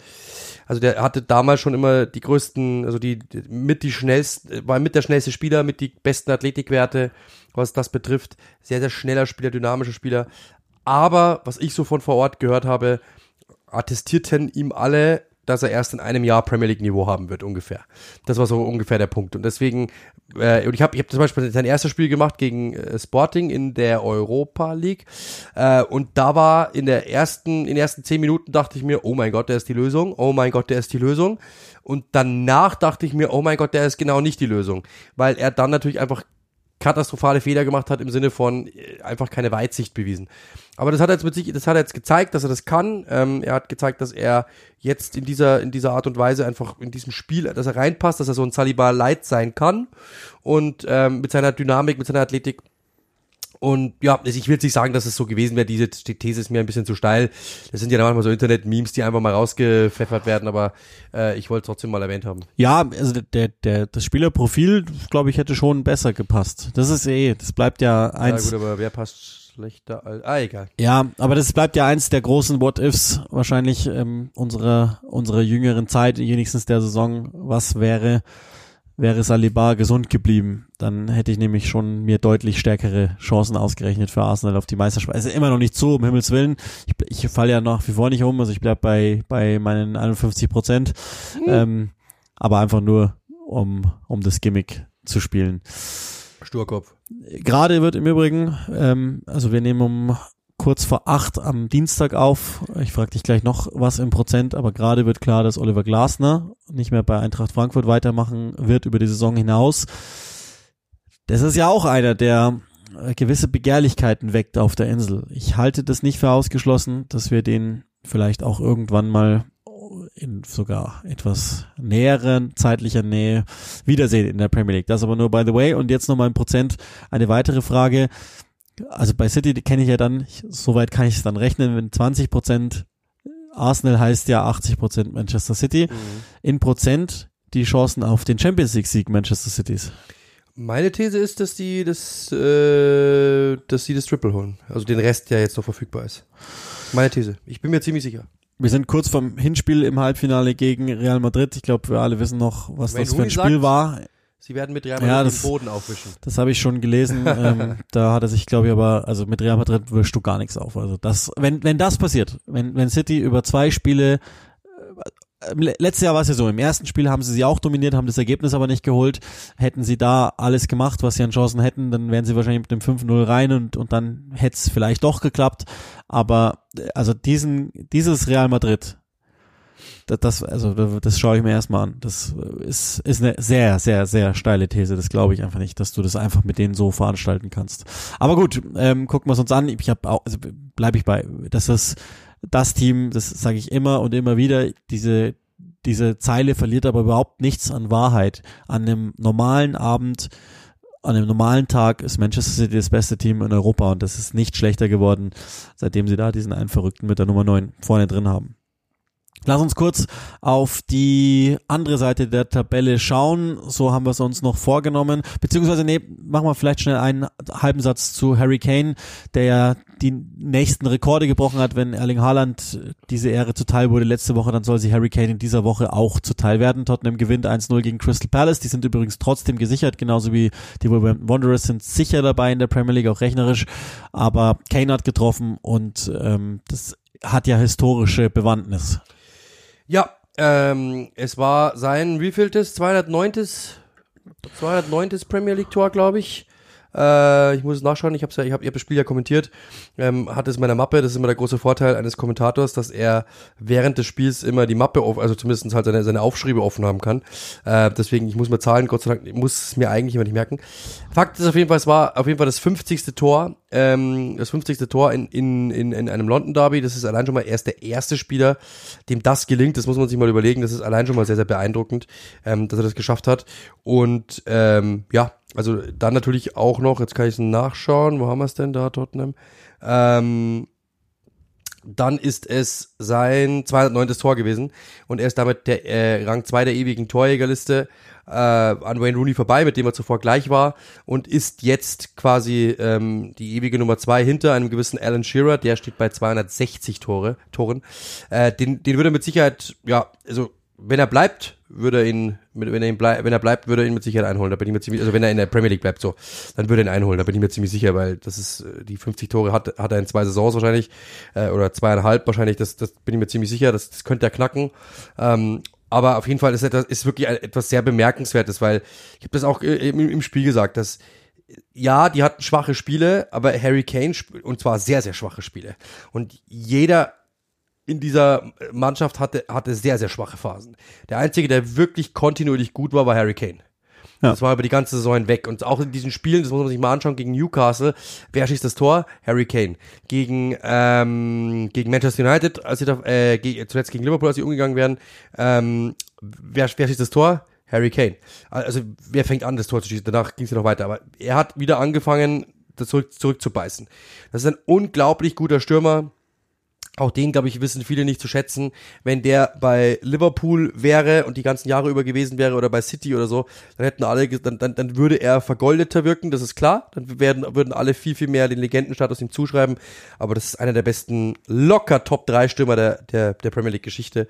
[0.68, 4.96] Also der hatte damals schon immer die größten, also die, mit die schnellsten, war mit
[4.96, 7.12] der schnellste Spieler, mit die besten Athletikwerte,
[7.54, 8.38] was das betrifft.
[8.62, 10.28] Sehr, sehr schneller Spieler, dynamischer Spieler.
[10.84, 13.00] Aber, was ich so von vor Ort gehört habe,
[13.66, 17.82] attestierten ihm alle, dass er erst in einem Jahr Premier League Niveau haben wird ungefähr.
[18.26, 19.88] Das war so ungefähr der Punkt und deswegen
[20.38, 23.50] äh, und ich habe ich hab zum Beispiel sein erstes Spiel gemacht gegen äh, Sporting
[23.50, 25.06] in der Europa League
[25.56, 29.06] äh, und da war in der ersten in den ersten zehn Minuten dachte ich mir
[29.06, 31.40] oh mein Gott der ist die Lösung oh mein Gott der ist die Lösung
[31.84, 35.38] und danach dachte ich mir oh mein Gott der ist genau nicht die Lösung weil
[35.38, 36.24] er dann natürlich einfach
[36.80, 40.28] katastrophale Fehler gemacht hat im Sinne von äh, einfach keine Weitsicht bewiesen.
[40.78, 42.66] Aber das hat er jetzt mit sich, das hat er jetzt gezeigt, dass er das
[42.66, 43.06] kann.
[43.10, 44.46] Ähm, er hat gezeigt, dass er
[44.80, 48.20] jetzt in dieser in dieser Art und Weise einfach in diesem Spiel, dass er reinpasst,
[48.20, 49.88] dass er so ein Saliba Light sein kann
[50.44, 52.62] und ähm, mit seiner Dynamik, mit seiner Athletik
[53.60, 55.66] und ja, also ich will jetzt nicht sagen, dass es so gewesen wäre.
[55.66, 57.30] Diese These ist mir ein bisschen zu steil.
[57.72, 60.74] Das sind ja manchmal so Internet-Memes, die einfach mal rausgepfeffert werden, aber
[61.14, 62.42] äh, ich wollte es trotzdem mal erwähnt haben.
[62.58, 66.72] Ja, also der, der, das Spielerprofil, glaube ich, hätte schon besser gepasst.
[66.76, 68.52] Das ist eh, das bleibt ja eins.
[68.52, 70.24] Ja gut, aber wer passt schlechter als.
[70.24, 70.68] Ah, egal.
[70.80, 76.18] Ja, aber das bleibt ja eins der großen What-Ifs wahrscheinlich ähm, unserer, unserer jüngeren Zeit,
[76.18, 77.30] wenigstens der Saison.
[77.34, 78.22] Was wäre,
[78.98, 84.24] wäre Saliba gesund geblieben, dann hätte ich nämlich schon mir deutlich stärkere Chancen ausgerechnet für
[84.24, 85.16] Arsenal auf die Meisterschaft.
[85.16, 86.58] Also immer noch nicht so, um Himmels Willen.
[86.86, 89.96] Ich, ich falle ja nach wie vor nicht um, also ich bleib bei, bei meinen
[89.96, 90.94] 51 Prozent.
[91.40, 91.54] Mhm.
[91.54, 91.90] Ähm,
[92.36, 93.16] aber einfach nur,
[93.48, 95.62] um, um das Gimmick zu spielen.
[96.42, 96.95] Sturkopf.
[97.10, 100.18] Gerade wird im Übrigen, ähm, also wir nehmen um
[100.58, 102.64] kurz vor acht am Dienstag auf.
[102.82, 106.54] Ich frage dich gleich noch was im Prozent, aber gerade wird klar, dass Oliver Glasner
[106.72, 109.86] nicht mehr bei Eintracht Frankfurt weitermachen wird über die Saison hinaus.
[111.28, 112.62] Das ist ja auch einer, der
[113.00, 115.28] äh, gewisse Begehrlichkeiten weckt auf der Insel.
[115.30, 119.46] Ich halte das nicht für ausgeschlossen, dass wir den vielleicht auch irgendwann mal
[120.16, 123.46] in sogar etwas näheren zeitlicher Nähe
[123.86, 124.88] wiedersehen in der Premier League.
[124.88, 125.74] Das aber nur by the way.
[125.74, 126.76] Und jetzt nochmal im Prozent
[127.12, 128.10] eine weitere Frage
[128.90, 131.92] also bei City kenne ich ja dann, ich, soweit kann ich es dann rechnen, wenn
[131.92, 132.86] 20 Prozent
[133.54, 136.24] Arsenal heißt ja 80 Prozent Manchester City, mhm.
[136.42, 139.92] in Prozent die Chancen auf den Champions League Sieg Manchester Cities.
[140.56, 144.58] Meine These ist, dass die das, äh, dass sie das Triple holen.
[144.70, 146.26] Also den Rest, der jetzt noch verfügbar ist.
[146.94, 147.38] Meine These.
[147.46, 148.26] Ich bin mir ziemlich sicher.
[148.58, 151.56] Wir sind kurz vom Hinspiel im Halbfinale gegen Real Madrid.
[151.56, 154.02] Ich glaube, wir alle wissen noch, was Wenn das für ein Spiel sagt, war.
[154.40, 156.12] Sie werden mit Real Madrid ja, das, den Boden aufwischen.
[156.22, 157.26] Das habe ich schon gelesen.
[157.28, 160.38] ähm, da hat er sich, glaube ich, aber, also mit Real Madrid wischst du gar
[160.38, 160.78] nichts auf.
[160.78, 164.20] Also das, wenn, wenn das passiert, wenn, wenn City über zwei Spiele
[165.56, 168.08] letztes Jahr war es ja so, im ersten Spiel haben sie sie auch dominiert, haben
[168.08, 169.20] das Ergebnis aber nicht geholt.
[169.58, 172.72] Hätten sie da alles gemacht, was sie an Chancen hätten, dann wären sie wahrscheinlich mit
[172.72, 175.66] dem 5-0 rein und, und dann hätte es vielleicht doch geklappt.
[176.08, 178.98] Aber äh, also diesen, dieses Real Madrid,
[180.06, 181.96] das, also das schaue ich mir erstmal an.
[182.00, 184.96] Das ist, ist eine sehr, sehr, sehr steile These.
[184.96, 187.86] Das glaube ich einfach nicht, dass du das einfach mit denen so veranstalten kannst.
[188.20, 189.68] Aber gut, ähm, gucken wir es uns an.
[189.68, 190.38] Ich habe auch, also
[190.76, 191.96] bleibe ich bei, das ist
[192.42, 195.34] das Team, das sage ich immer und immer wieder, diese,
[195.86, 198.44] diese Zeile verliert aber überhaupt nichts an Wahrheit.
[198.68, 200.30] An einem normalen Abend,
[201.02, 204.36] an einem normalen Tag ist Manchester City das beste Team in Europa und das ist
[204.36, 205.32] nicht schlechter geworden,
[205.76, 208.56] seitdem sie da diesen einen Verrückten mit der Nummer 9 vorne drin haben.
[209.46, 210.08] Lass uns kurz
[210.42, 213.58] auf die andere Seite der Tabelle schauen.
[213.68, 215.22] So haben wir es uns noch vorgenommen.
[215.40, 218.96] Beziehungsweise, nee, machen wir vielleicht schnell einen halben Satz zu Harry Kane,
[219.34, 221.76] der ja die nächsten Rekorde gebrochen hat.
[221.76, 222.80] Wenn Erling Haaland
[223.10, 226.20] diese Ehre zuteil wurde letzte Woche, dann soll sich Harry Kane in dieser Woche auch
[226.20, 226.86] zuteil werden.
[226.86, 228.60] Tottenham gewinnt 1-0 gegen Crystal Palace.
[228.60, 232.68] Die sind übrigens trotzdem gesichert, genauso wie die Wolverhampton Wanderers sind sicher dabei in der
[232.68, 233.66] Premier League, auch rechnerisch.
[234.12, 239.00] Aber Kane hat getroffen und ähm, das hat ja historische Bewandtnis.
[239.88, 242.74] Ja, ähm, es war sein wievieltes?
[242.76, 243.48] 209.
[244.58, 245.20] 209.
[245.30, 246.48] Premier League Tor, glaube ich.
[246.96, 249.04] Äh, ich muss es nachschauen, ich habe ja, ich hab, ich hab das Spiel ja
[249.04, 249.52] kommentiert,
[249.98, 252.90] ähm, hat es in meiner Mappe, das ist immer der große Vorteil eines Kommentators, dass
[252.90, 253.26] er
[253.60, 257.02] während des Spiels immer die Mappe, auf, also zumindest halt seine, seine Aufschriebe offen haben
[257.02, 257.22] kann.
[257.66, 260.24] Äh, deswegen, ich muss mir zahlen, Gott sei Dank, ich muss es mir eigentlich immer
[260.24, 260.60] nicht merken.
[261.12, 263.16] Fakt ist auf jeden Fall, es war auf jeden Fall das 50.
[263.16, 264.78] Tor, ähm, das 50.
[264.90, 267.84] Tor in, in, in, in einem London Derby, das ist allein schon mal erst der
[267.84, 268.58] erste Spieler,
[269.10, 271.36] dem das gelingt, das muss man sich mal überlegen, das ist allein schon mal sehr,
[271.36, 272.08] sehr beeindruckend,
[272.46, 273.46] ähm, dass er das geschafft hat
[273.84, 278.40] und ähm, ja, also dann natürlich auch noch, jetzt kann ich es nachschauen, wo haben
[278.40, 279.34] wir es denn da, Tottenham?
[279.82, 280.68] Ähm,
[281.86, 284.08] dann ist es sein 209.
[284.18, 284.72] Tor gewesen
[285.08, 287.88] und er ist damit der äh, Rang 2 der ewigen Torjägerliste
[288.28, 290.76] äh, an Wayne Rooney vorbei, mit dem er zuvor gleich war
[291.06, 295.76] und ist jetzt quasi ähm, die ewige Nummer 2 hinter einem gewissen Alan Shearer, der
[295.76, 297.84] steht bei 260 Tore, Toren.
[298.30, 302.38] Äh, den, den würde er mit Sicherheit, ja, also wenn er bleibt, würde er ihn,
[302.54, 304.52] wenn er ihn bleib, wenn er bleibt, würde er ihn mit Sicherheit einholen.
[304.52, 306.16] Da bin ich mir ziemlich, also wenn er in der Premier League bleibt, so,
[306.56, 307.18] dann würde er ihn einholen.
[307.18, 309.92] Da bin ich mir ziemlich sicher, weil das ist äh, die 50 Tore hat, hat
[309.92, 310.90] er in zwei Saisons wahrscheinlich
[311.34, 312.58] äh, oder zweieinhalb wahrscheinlich.
[312.58, 313.72] Das, das bin ich mir ziemlich sicher.
[313.72, 314.72] Das, das könnte er knacken.
[315.18, 318.82] Ähm, aber auf jeden Fall ist das ist wirklich etwas sehr bemerkenswertes, weil
[319.18, 321.00] ich habe das auch äh, im, im Spiel gesagt, dass
[321.74, 324.14] ja, die hatten schwache Spiele, aber Harry Kane
[324.44, 325.76] und zwar sehr sehr schwache Spiele
[326.12, 327.14] und jeder
[327.86, 330.76] in dieser Mannschaft hatte, hatte sehr, sehr schwache Phasen.
[331.10, 333.60] Der einzige, der wirklich kontinuierlich gut war, war Harry Kane.
[334.22, 334.32] Ja.
[334.32, 335.48] Das war über die ganze Saison hinweg.
[335.48, 337.94] Und auch in diesen Spielen, das muss man sich mal anschauen, gegen Newcastle,
[338.32, 339.06] wer schießt das Tor?
[339.24, 339.76] Harry Kane.
[340.08, 344.42] Gegen, ähm, gegen Manchester United, als sie da, äh, ge zuletzt gegen Liverpool, als sie
[344.42, 344.98] umgegangen werden,
[345.38, 347.46] ähm, wer, wer schießt das Tor?
[347.68, 348.16] Harry Kane.
[348.52, 350.06] Also, wer fängt an, das Tor zu schießen?
[350.06, 350.86] Danach ging es ja noch weiter.
[350.86, 353.88] Aber er hat wieder angefangen, das zurück, zurückzubeißen.
[354.32, 356.12] Das ist ein unglaublich guter Stürmer
[356.98, 358.72] auch den, glaube ich, wissen viele nicht zu schätzen.
[359.04, 363.16] Wenn der bei Liverpool wäre und die ganzen Jahre über gewesen wäre oder bei City
[363.16, 363.46] oder so,
[363.78, 366.90] dann hätten alle, dann, dann, dann würde er vergoldeter wirken, das ist klar.
[366.94, 369.76] Dann werden, würden alle viel, viel mehr den Legendenstatus ihm zuschreiben.
[370.20, 373.84] Aber das ist einer der besten, locker Top 3 Stürmer der, der, der Premier League
[373.84, 374.28] Geschichte.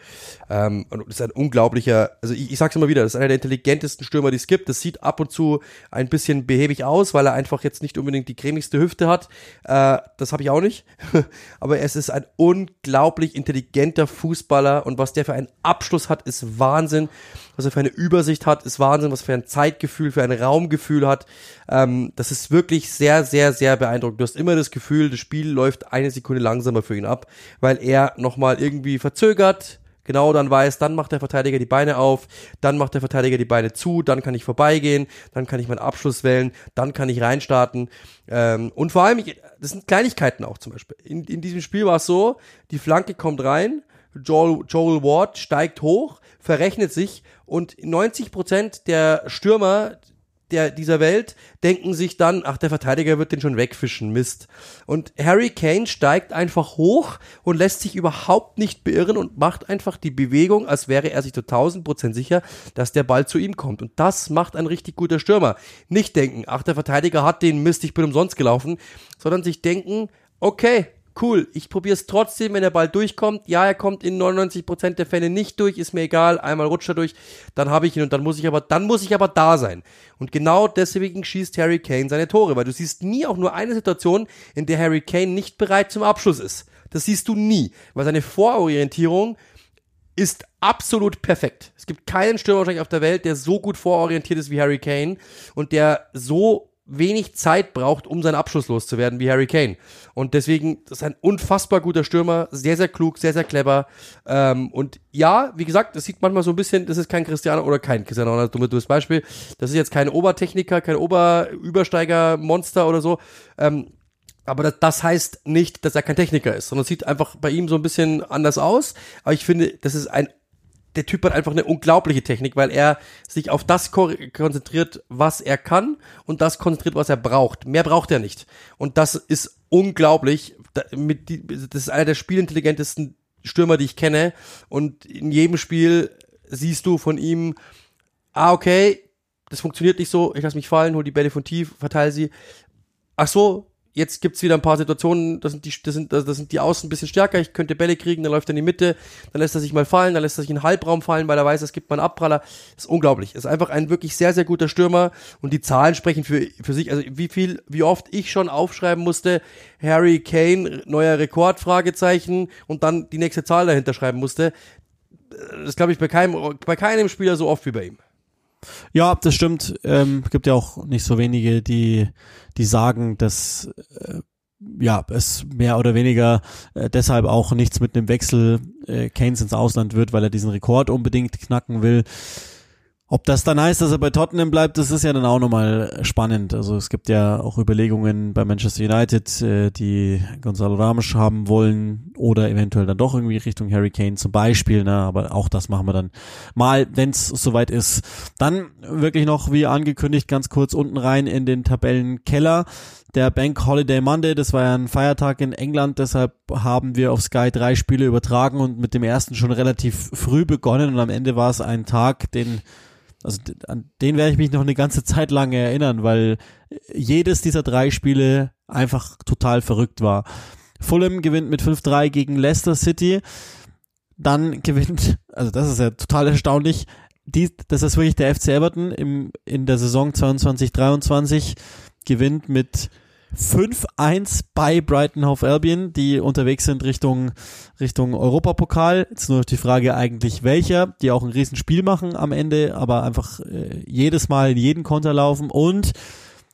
[0.50, 3.28] Ähm, und das ist ein unglaublicher, also ich, ich sag's immer wieder, das ist einer
[3.28, 4.70] der intelligentesten Stürmer, die es gibt.
[4.70, 5.62] Das sieht ab und zu
[5.92, 9.30] ein bisschen behäbig aus, weil er einfach jetzt nicht unbedingt die cremigste Hüfte hat.
[9.66, 10.86] Äh, das habe ich auch nicht.
[11.60, 16.22] Aber es ist ein un unglaublich intelligenter Fußballer und was der für einen Abschluss hat,
[16.24, 17.10] ist Wahnsinn.
[17.56, 19.12] Was er für eine Übersicht hat, ist Wahnsinn.
[19.12, 21.26] Was für ein Zeitgefühl, für ein Raumgefühl hat.
[21.70, 24.20] Ähm, das ist wirklich sehr, sehr, sehr beeindruckend.
[24.20, 27.28] Du hast immer das Gefühl, das Spiel läuft eine Sekunde langsamer für ihn ab,
[27.60, 32.28] weil er nochmal irgendwie verzögert, genau dann weiß, dann macht der Verteidiger die Beine auf,
[32.62, 35.80] dann macht der Verteidiger die Beine zu, dann kann ich vorbeigehen, dann kann ich meinen
[35.80, 37.90] Abschluss wählen, dann kann ich reinstarten.
[38.30, 40.96] Ähm, und vor allem, ich, das sind Kleinigkeiten auch zum Beispiel.
[41.04, 42.38] In, in diesem Spiel war es so,
[42.72, 43.84] die Flanke kommt rein,
[44.24, 49.98] Joel, Joel Ward steigt hoch, verrechnet sich und 90% der Stürmer
[50.56, 54.48] der, dieser Welt denken sich dann, ach, der Verteidiger wird den schon wegfischen, Mist.
[54.86, 59.98] Und Harry Kane steigt einfach hoch und lässt sich überhaupt nicht beirren und macht einfach
[59.98, 62.42] die Bewegung, als wäre er sich zu 1000 Prozent sicher,
[62.74, 63.82] dass der Ball zu ihm kommt.
[63.82, 65.58] Und das macht ein richtig guter Stürmer.
[65.90, 68.78] Nicht denken, ach, der Verteidiger hat den Mist, ich bin umsonst gelaufen,
[69.18, 70.08] sondern sich denken,
[70.40, 70.88] okay,
[71.22, 73.48] cool, ich probiere es trotzdem, wenn der Ball durchkommt.
[73.48, 76.96] Ja, er kommt in 99% der Fälle nicht durch, ist mir egal, einmal rutscht er
[76.96, 77.16] durch,
[77.56, 79.84] dann habe ich ihn und dann muss ich aber, dann muss ich aber da sein.
[80.18, 83.74] Und genau deswegen schießt Harry Kane seine Tore, weil du siehst nie auch nur eine
[83.74, 86.66] Situation, in der Harry Kane nicht bereit zum Abschluss ist.
[86.90, 89.38] Das siehst du nie, weil seine Vororientierung
[90.16, 91.74] ist absolut perfekt.
[91.76, 94.80] Es gibt keinen Stürmer wahrscheinlich auf der Welt, der so gut vororientiert ist wie Harry
[94.80, 95.18] Kane
[95.56, 99.78] und der so wenig Zeit braucht, um seinen Abschluss loszuwerden, wie Harry Kane.
[100.14, 103.88] Und deswegen ist ein unfassbar guter Stürmer, sehr, sehr klug, sehr, sehr clever.
[104.26, 107.64] Ähm, und ja, wie gesagt, das sieht manchmal so ein bisschen, das ist kein Cristiano
[107.64, 109.24] oder kein Cristiano Ronaldo, dummes Beispiel.
[109.58, 113.18] Das ist jetzt kein Obertechniker, kein Oberübersteiger-Monster oder so.
[113.58, 113.88] Ähm,
[114.46, 117.50] aber das, das heißt nicht, dass er kein Techniker ist, sondern es sieht einfach bei
[117.50, 118.94] ihm so ein bisschen anders aus.
[119.24, 120.30] Aber ich finde, das ist ein
[120.96, 125.58] der Typ hat einfach eine unglaubliche Technik, weil er sich auf das konzentriert, was er
[125.58, 127.66] kann und das konzentriert, was er braucht.
[127.66, 128.46] Mehr braucht er nicht.
[128.78, 130.56] Und das ist unglaublich.
[130.74, 134.34] Das ist einer der spielintelligentesten Stürmer, die ich kenne.
[134.70, 136.12] Und in jedem Spiel
[136.48, 137.56] siehst du von ihm,
[138.34, 139.02] ah, okay,
[139.50, 142.30] das funktioniert nicht so, ich lasse mich fallen, hol die Bälle von tief, verteile sie.
[143.16, 146.52] Ach so, jetzt gibt's wieder ein paar Situationen, das sind die, das sind, das sind
[146.52, 148.96] die Außen ein bisschen stärker, ich könnte Bälle kriegen, dann läuft er in die Mitte,
[149.32, 151.38] dann lässt er sich mal fallen, dann lässt er sich in den Halbraum fallen, weil
[151.38, 152.40] er weiß, es gibt mal einen Abpraller.
[152.76, 153.34] Das ist unglaublich.
[153.34, 156.74] Das ist einfach ein wirklich sehr, sehr guter Stürmer und die Zahlen sprechen für, für
[156.74, 156.92] sich.
[156.92, 159.42] Also wie viel, wie oft ich schon aufschreiben musste,
[159.82, 164.52] Harry Kane, neuer Rekord, Fragezeichen, und dann die nächste Zahl dahinter schreiben musste.
[165.64, 167.98] Das glaube ich bei keinem, bei keinem Spieler so oft wie bei ihm.
[168.94, 169.76] Ja, das stimmt.
[169.84, 172.08] Ähm, gibt ja auch nicht so wenige, die,
[172.58, 174.20] die sagen, dass äh,
[174.80, 176.42] ja, es mehr oder weniger
[176.74, 180.50] äh, deshalb auch nichts mit einem Wechsel äh, Keynes ins Ausland wird, weil er diesen
[180.50, 182.04] Rekord unbedingt knacken will.
[183.08, 186.00] Ob das dann heißt, dass er bei Tottenham bleibt, das ist ja dann auch nochmal
[186.02, 186.56] spannend.
[186.56, 192.14] Also es gibt ja auch Überlegungen bei Manchester United, äh, die Gonzalo Ramos haben wollen
[192.18, 194.84] oder eventuell dann doch irgendwie Richtung Harry Kane zum Beispiel.
[194.84, 194.94] Ne?
[194.94, 196.12] Aber auch das machen wir dann
[196.54, 198.02] mal, wenn es soweit ist.
[198.38, 202.66] Dann wirklich noch, wie angekündigt, ganz kurz unten rein in den Tabellenkeller.
[203.14, 207.22] Der Bank Holiday Monday, das war ja ein Feiertag in England, deshalb haben wir auf
[207.22, 211.38] Sky drei Spiele übertragen und mit dem ersten schon relativ früh begonnen und am Ende
[211.38, 212.62] war es ein Tag, den
[213.26, 216.38] also an den werde ich mich noch eine ganze Zeit lang erinnern, weil
[216.94, 220.26] jedes dieser drei Spiele einfach total verrückt war.
[220.86, 223.22] Fulham gewinnt mit 5-3 gegen Leicester City.
[224.18, 226.86] Dann gewinnt, also das ist ja total erstaunlich,
[227.26, 231.56] die, das ist wirklich der FC Everton im, in der Saison 22-23
[232.06, 232.90] gewinnt mit
[233.36, 237.32] 5-1 bei Brighton Hove Albion, die unterwegs sind Richtung,
[237.80, 239.08] Richtung Europapokal.
[239.10, 243.40] Jetzt nur die Frage eigentlich welcher, die auch ein Riesenspiel machen am Ende, aber einfach
[243.42, 245.92] äh, jedes Mal in jeden Konter laufen und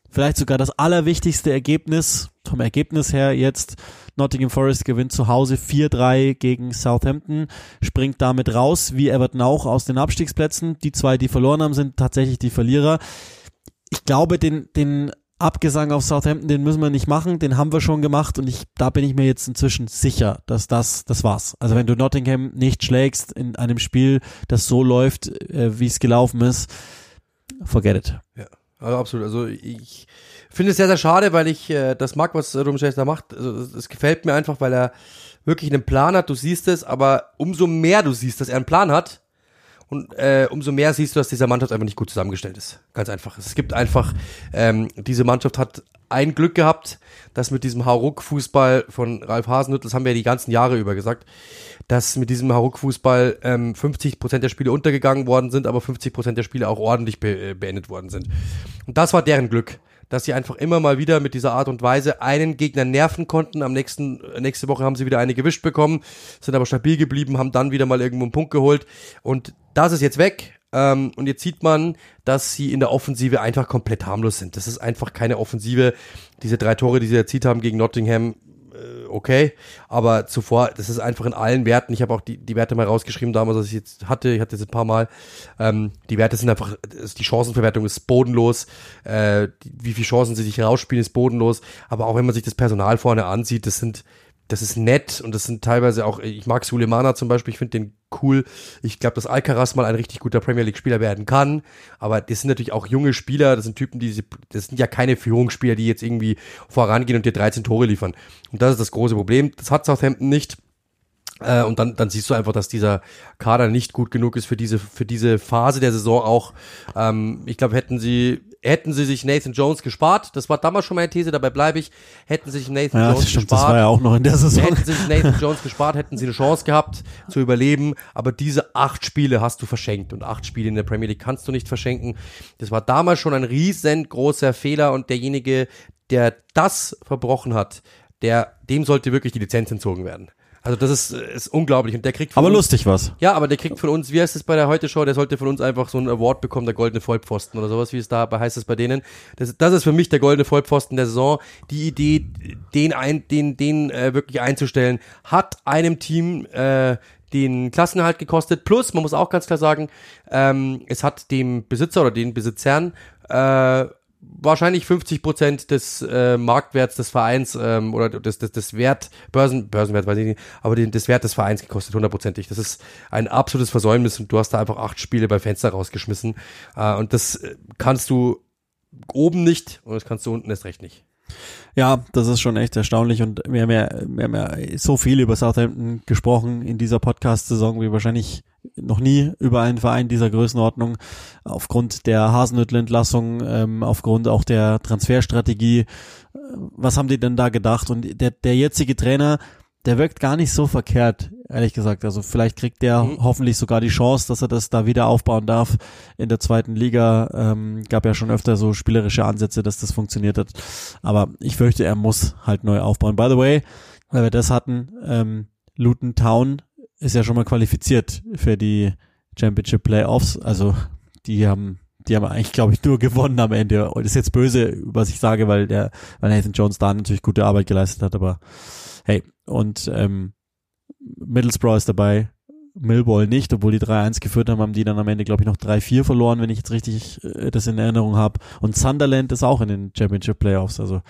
[0.09, 3.75] vielleicht sogar das allerwichtigste Ergebnis, vom Ergebnis her jetzt,
[4.15, 7.47] Nottingham Forest gewinnt zu Hause 4-3 gegen Southampton,
[7.81, 10.77] springt damit raus, wie Everton auch aus den Abstiegsplätzen.
[10.83, 12.99] Die zwei, die verloren haben, sind tatsächlich die Verlierer.
[13.89, 17.81] Ich glaube, den, den Abgesang auf Southampton, den müssen wir nicht machen, den haben wir
[17.81, 21.55] schon gemacht und ich, da bin ich mir jetzt inzwischen sicher, dass das, das war's.
[21.59, 25.99] Also wenn du Nottingham nicht schlägst in einem Spiel, das so läuft, äh, wie es
[25.99, 26.71] gelaufen ist,
[27.63, 28.19] forget it.
[28.35, 28.45] Ja,
[28.77, 29.25] also absolut.
[29.25, 30.05] Also ich
[30.55, 33.33] finde es sehr, sehr schade, weil ich äh, das mag, was Ruben da macht.
[33.33, 34.91] Also, es gefällt mir einfach, weil er
[35.45, 38.65] wirklich einen Plan hat, du siehst es, aber umso mehr du siehst, dass er einen
[38.65, 39.21] Plan hat,
[39.91, 42.79] und äh, umso mehr siehst du, dass dieser Mannschaft einfach nicht gut zusammengestellt ist.
[42.93, 43.37] Ganz einfach.
[43.37, 44.13] Es gibt einfach,
[44.53, 46.97] ähm, diese Mannschaft hat ein Glück gehabt,
[47.33, 50.95] dass mit diesem Hauruck-Fußball von Ralf Hasenhüttl, das haben wir ja die ganzen Jahre über
[50.95, 51.25] gesagt,
[51.89, 56.69] dass mit diesem Hauruck-Fußball ähm, 50% der Spiele untergegangen worden sind, aber 50% der Spiele
[56.69, 58.29] auch ordentlich be äh, beendet worden sind.
[58.87, 59.77] Und das war deren Glück
[60.11, 63.63] dass sie einfach immer mal wieder mit dieser Art und Weise einen Gegner nerven konnten.
[63.63, 66.03] Am nächsten, nächste Woche haben sie wieder eine gewischt bekommen,
[66.41, 68.85] sind aber stabil geblieben, haben dann wieder mal irgendwo einen Punkt geholt.
[69.23, 70.59] Und das ist jetzt weg.
[70.73, 71.95] Ähm, und jetzt sieht man,
[72.25, 74.57] dass sie in der Offensive einfach komplett harmlos sind.
[74.57, 75.93] Das ist einfach keine Offensive.
[76.43, 78.35] Diese drei Tore, die sie erzielt haben gegen Nottingham,
[79.11, 79.53] okay,
[79.87, 82.85] aber zuvor, das ist einfach in allen Werten, ich habe auch die, die Werte mal
[82.85, 85.07] rausgeschrieben damals, was ich jetzt hatte, ich hatte das ein paar Mal,
[85.59, 86.75] ähm, die Werte sind einfach,
[87.17, 88.67] die Chancenverwertung ist bodenlos,
[89.03, 92.55] äh, wie viele Chancen sie sich rausspielen, ist bodenlos, aber auch wenn man sich das
[92.55, 94.03] Personal vorne ansieht, das sind
[94.47, 97.79] das ist nett und das sind teilweise auch, ich mag Sulemana zum Beispiel, ich finde
[97.79, 98.43] den cool.
[98.81, 101.61] Ich glaube, dass Alcaraz mal ein richtig guter Premier League Spieler werden kann,
[101.99, 105.15] aber das sind natürlich auch junge Spieler, das sind Typen, die, das sind ja keine
[105.15, 106.37] Führungsspieler, die jetzt irgendwie
[106.67, 108.13] vorangehen und dir 13 Tore liefern.
[108.51, 109.51] Und das ist das große Problem.
[109.55, 110.57] Das hat Southampton nicht.
[111.39, 113.01] Äh, und dann, dann siehst du einfach, dass dieser
[113.37, 116.53] Kader nicht gut genug ist für diese, für diese Phase der Saison auch.
[116.95, 120.95] Ähm, ich glaube, hätten sie, hätten sie sich Nathan Jones gespart, das war damals schon
[120.95, 121.91] meine These, dabei bleibe ich,
[122.25, 123.61] hätten sie sich Nathan ja, Jones stimmt, gespart.
[123.63, 124.63] Das war ja auch noch in der Saison.
[124.63, 127.95] Hätten sie sich Nathan Jones gespart, hätten sie eine Chance gehabt zu überleben.
[128.13, 131.47] Aber diese acht Spiele hast du verschenkt und acht Spiele in der Premier League kannst
[131.47, 132.17] du nicht verschenken.
[132.59, 135.67] Das war damals schon ein riesengroßer Fehler und derjenige,
[136.11, 137.81] der das verbrochen hat,
[138.21, 140.29] der, dem sollte wirklich die Lizenz entzogen werden.
[140.63, 143.13] Also das ist, ist unglaublich und der kriegt von Aber uns, lustig was.
[143.19, 145.37] Ja, aber der kriegt von uns, wie heißt es bei der Heute Show, der sollte
[145.37, 148.29] von uns einfach so einen Award bekommen, der goldene Vollpfosten oder sowas, wie es da
[148.31, 149.01] heißt es bei denen.
[149.37, 151.39] Das, das ist für mich der goldene Vollpfosten der Saison.
[151.71, 152.27] Die Idee,
[152.75, 156.97] den ein, den, den äh, wirklich einzustellen, hat einem Team äh,
[157.33, 158.63] den Klassenhalt gekostet.
[158.63, 159.89] Plus, man muss auch ganz klar sagen,
[160.29, 162.93] ähm, es hat dem Besitzer oder den Besitzern
[163.29, 163.85] äh,
[164.39, 169.69] wahrscheinlich 50 Prozent des äh, Marktwerts des Vereins ähm, oder des, des, des Wert, Börsen,
[169.69, 172.47] Börsenwert weiß ich nicht, aber den, des Wert des Vereins gekostet, hundertprozentig.
[172.47, 176.35] Das ist ein absolutes Versäumnis und du hast da einfach acht Spiele beim Fenster rausgeschmissen
[176.75, 178.43] äh, und das äh, kannst du
[179.13, 181.05] oben nicht und das kannst du unten erst recht nicht.
[181.75, 185.21] Ja, das ist schon echt erstaunlich und wir haben ja, wir haben ja so viel
[185.21, 188.43] über Southampton gesprochen in dieser Podcast-Saison wie wahrscheinlich
[188.75, 190.97] noch nie über einen Verein dieser Größenordnung
[191.43, 195.85] aufgrund der Hasenhüttl-Entlassung, ähm, aufgrund auch der Transferstrategie.
[196.53, 197.89] Was haben die denn da gedacht?
[197.89, 199.39] Und der, der jetzige Trainer,
[199.85, 202.05] der wirkt gar nicht so verkehrt, ehrlich gesagt.
[202.05, 203.23] Also vielleicht kriegt der mhm.
[203.23, 205.77] hoffentlich sogar die Chance, dass er das da wieder aufbauen darf
[206.17, 207.29] in der zweiten Liga.
[207.33, 210.49] Ähm, gab ja schon öfter so spielerische Ansätze, dass das funktioniert hat.
[211.01, 213.15] Aber ich fürchte, er muss halt neu aufbauen.
[213.15, 213.63] By the way,
[214.09, 216.61] weil wir das hatten, ähm, Luton Town
[216.99, 218.93] ist ja schon mal qualifiziert für die
[219.39, 220.37] Championship Playoffs.
[220.37, 220.75] Also
[221.25, 223.91] die haben die haben eigentlich, glaube ich, nur gewonnen am Ende.
[223.91, 227.45] Und ist jetzt böse, was ich sage, weil der, weil Nathan Jones da natürlich gute
[227.45, 228.39] Arbeit geleistet hat, aber
[229.03, 230.33] hey, und ähm,
[230.99, 232.29] Middlesbrough ist dabei,
[232.73, 235.57] Millwall nicht, obwohl die 3-1 geführt haben, haben die dann am Ende, glaube ich, noch
[235.57, 238.39] 3-4 verloren, wenn ich jetzt richtig äh, das in Erinnerung habe.
[238.61, 241.01] Und Sunderland ist auch in den Championship Playoffs, also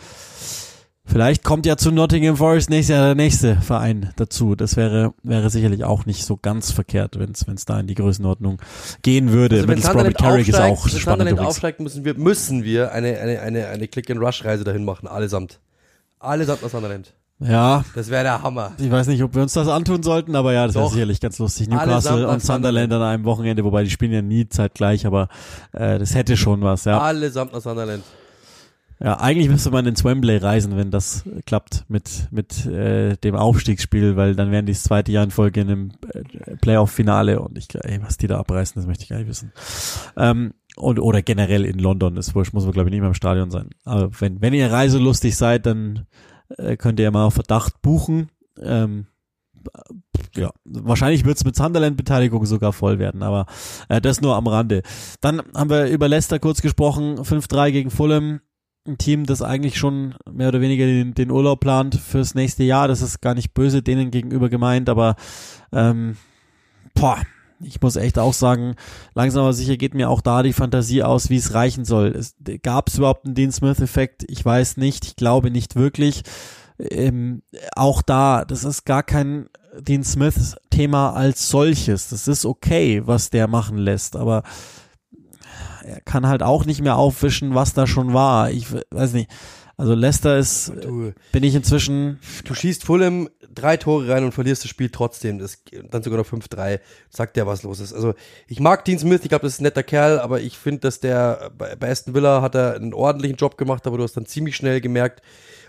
[1.04, 4.56] Vielleicht kommt ja zu Nottingham Forest nächstes Jahr der nächste Verein dazu.
[4.56, 8.62] Das wäre, wäre sicherlich auch nicht so ganz verkehrt, wenn es da in die Größenordnung
[9.02, 9.58] gehen würde.
[9.58, 13.42] Also wenn Sunderland Carrick ist auch wenn spannend aufsteigt, müssen wir, müssen wir eine, eine,
[13.42, 15.60] eine, eine Click-and-Rush-Reise dahin machen, allesamt.
[16.20, 17.14] Allesamt nach Sunderland.
[17.42, 17.84] Ja.
[17.96, 18.74] Das wäre der Hammer.
[18.78, 21.39] Ich weiß nicht, ob wir uns das antun sollten, aber ja, das wäre sicherlich ganz
[21.39, 21.68] lustig.
[21.70, 25.28] Newcastle und Sunderland an einem Wochenende, wobei die spielen ja nie zeitgleich, aber
[25.74, 27.00] äh, das hätte schon was, ja.
[27.00, 28.04] Allesamt nach Sunderland.
[29.04, 34.16] Ja, eigentlich müsste man ins Wembley reisen, wenn das klappt mit mit äh, dem Aufstiegsspiel,
[34.16, 37.68] weil dann wären die das zweite Jahr in Folge in einem äh, Playoff-Finale und ich,
[37.74, 39.52] ey, was die da abreißen, das möchte ich gar nicht wissen.
[40.18, 43.16] Ähm, und, oder generell in London, das wurscht, muss man glaube ich nicht mehr im
[43.16, 43.70] Stadion sein.
[43.86, 46.06] Aber wenn wenn ihr reiselustig seid, dann
[46.58, 48.30] äh, könnt ihr mal auf Verdacht buchen.
[48.62, 49.08] Ähm,
[50.36, 53.45] ja, wahrscheinlich wird's mit Sunderland-Beteiligung sogar voll werden, aber
[53.89, 54.82] äh, das nur am Rande.
[55.20, 58.41] Dann haben wir über Leicester kurz gesprochen, 5-3 gegen Fulham
[58.88, 62.88] ein Team, das eigentlich schon mehr oder weniger den, den, Urlaub plant fürs nächste Jahr.
[62.88, 65.16] Das ist gar nicht böse denen gegenüber gemeint, aber
[65.72, 66.18] ähm,
[66.95, 67.22] boah,
[67.64, 68.76] ich muss echt auch sagen,
[69.14, 72.20] langsam aber sicher geht mir auch da die Fantasie aus, wie es reichen soll.
[72.64, 74.26] Gab es überhaupt einen Dean Smith-Effekt?
[74.28, 76.24] Ich weiß nicht, ich glaube nicht wirklich.
[76.80, 77.43] Ähm,
[77.76, 79.49] auch da, das ist gar kein
[79.80, 82.09] Dean Smith-Thema als solches.
[82.09, 84.43] Das ist okay, was der machen lässt, aber
[85.84, 88.51] er kann halt auch nicht mehr aufwischen, was da schon war.
[88.51, 89.30] Ich weiß nicht.
[89.78, 92.20] Also Leicester ist, du, bin ich inzwischen.
[92.45, 95.39] Du schießt Fulham drei Tore rein und verlierst das Spiel trotzdem.
[95.39, 96.80] Das, dann sogar noch 5-3.
[97.10, 97.93] Sagt der, was los ist.
[97.93, 98.14] Also
[98.47, 100.99] ich mag Dean Smith, ich glaube, das ist ein netter Kerl, aber ich finde, dass
[100.99, 104.26] der bei, bei Aston Villa hat er einen ordentlichen Job gemacht, aber du hast dann
[104.26, 105.22] ziemlich schnell gemerkt,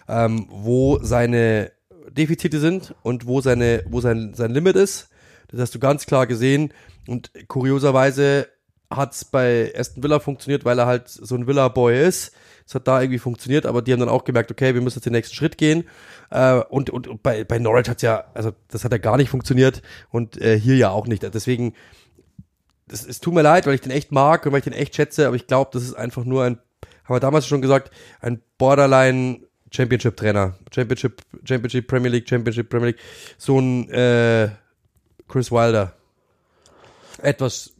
[0.09, 1.72] ähm, wo seine
[2.11, 5.09] Defizite sind und wo seine, wo sein, sein Limit ist.
[5.49, 6.72] Das hast du ganz klar gesehen.
[7.07, 8.49] Und kurioserweise
[8.91, 12.33] hat es bei Aston Villa funktioniert, weil er halt so ein Villa-Boy ist.
[12.67, 15.07] Es hat da irgendwie funktioniert, aber die haben dann auch gemerkt, okay, wir müssen jetzt
[15.07, 15.85] den nächsten Schritt gehen.
[16.31, 19.31] Äh, und, und, und bei, bei Norwich hat's ja, also das hat ja gar nicht
[19.31, 21.23] funktioniert und äh, hier ja auch nicht.
[21.23, 21.75] Deswegen,
[22.91, 24.95] es, es tut mir leid, weil ich den echt mag und weil ich den echt
[24.95, 26.59] schätze, aber ich glaube, das ist einfach nur ein,
[27.05, 27.91] haben wir damals schon gesagt,
[28.21, 29.41] ein Borderline
[29.71, 30.55] Championship Trainer.
[30.73, 33.01] Championship, Championship Premier League, Championship Premier League.
[33.39, 34.51] So ein äh,
[35.29, 35.95] Chris Wilder.
[37.23, 37.73] Etwas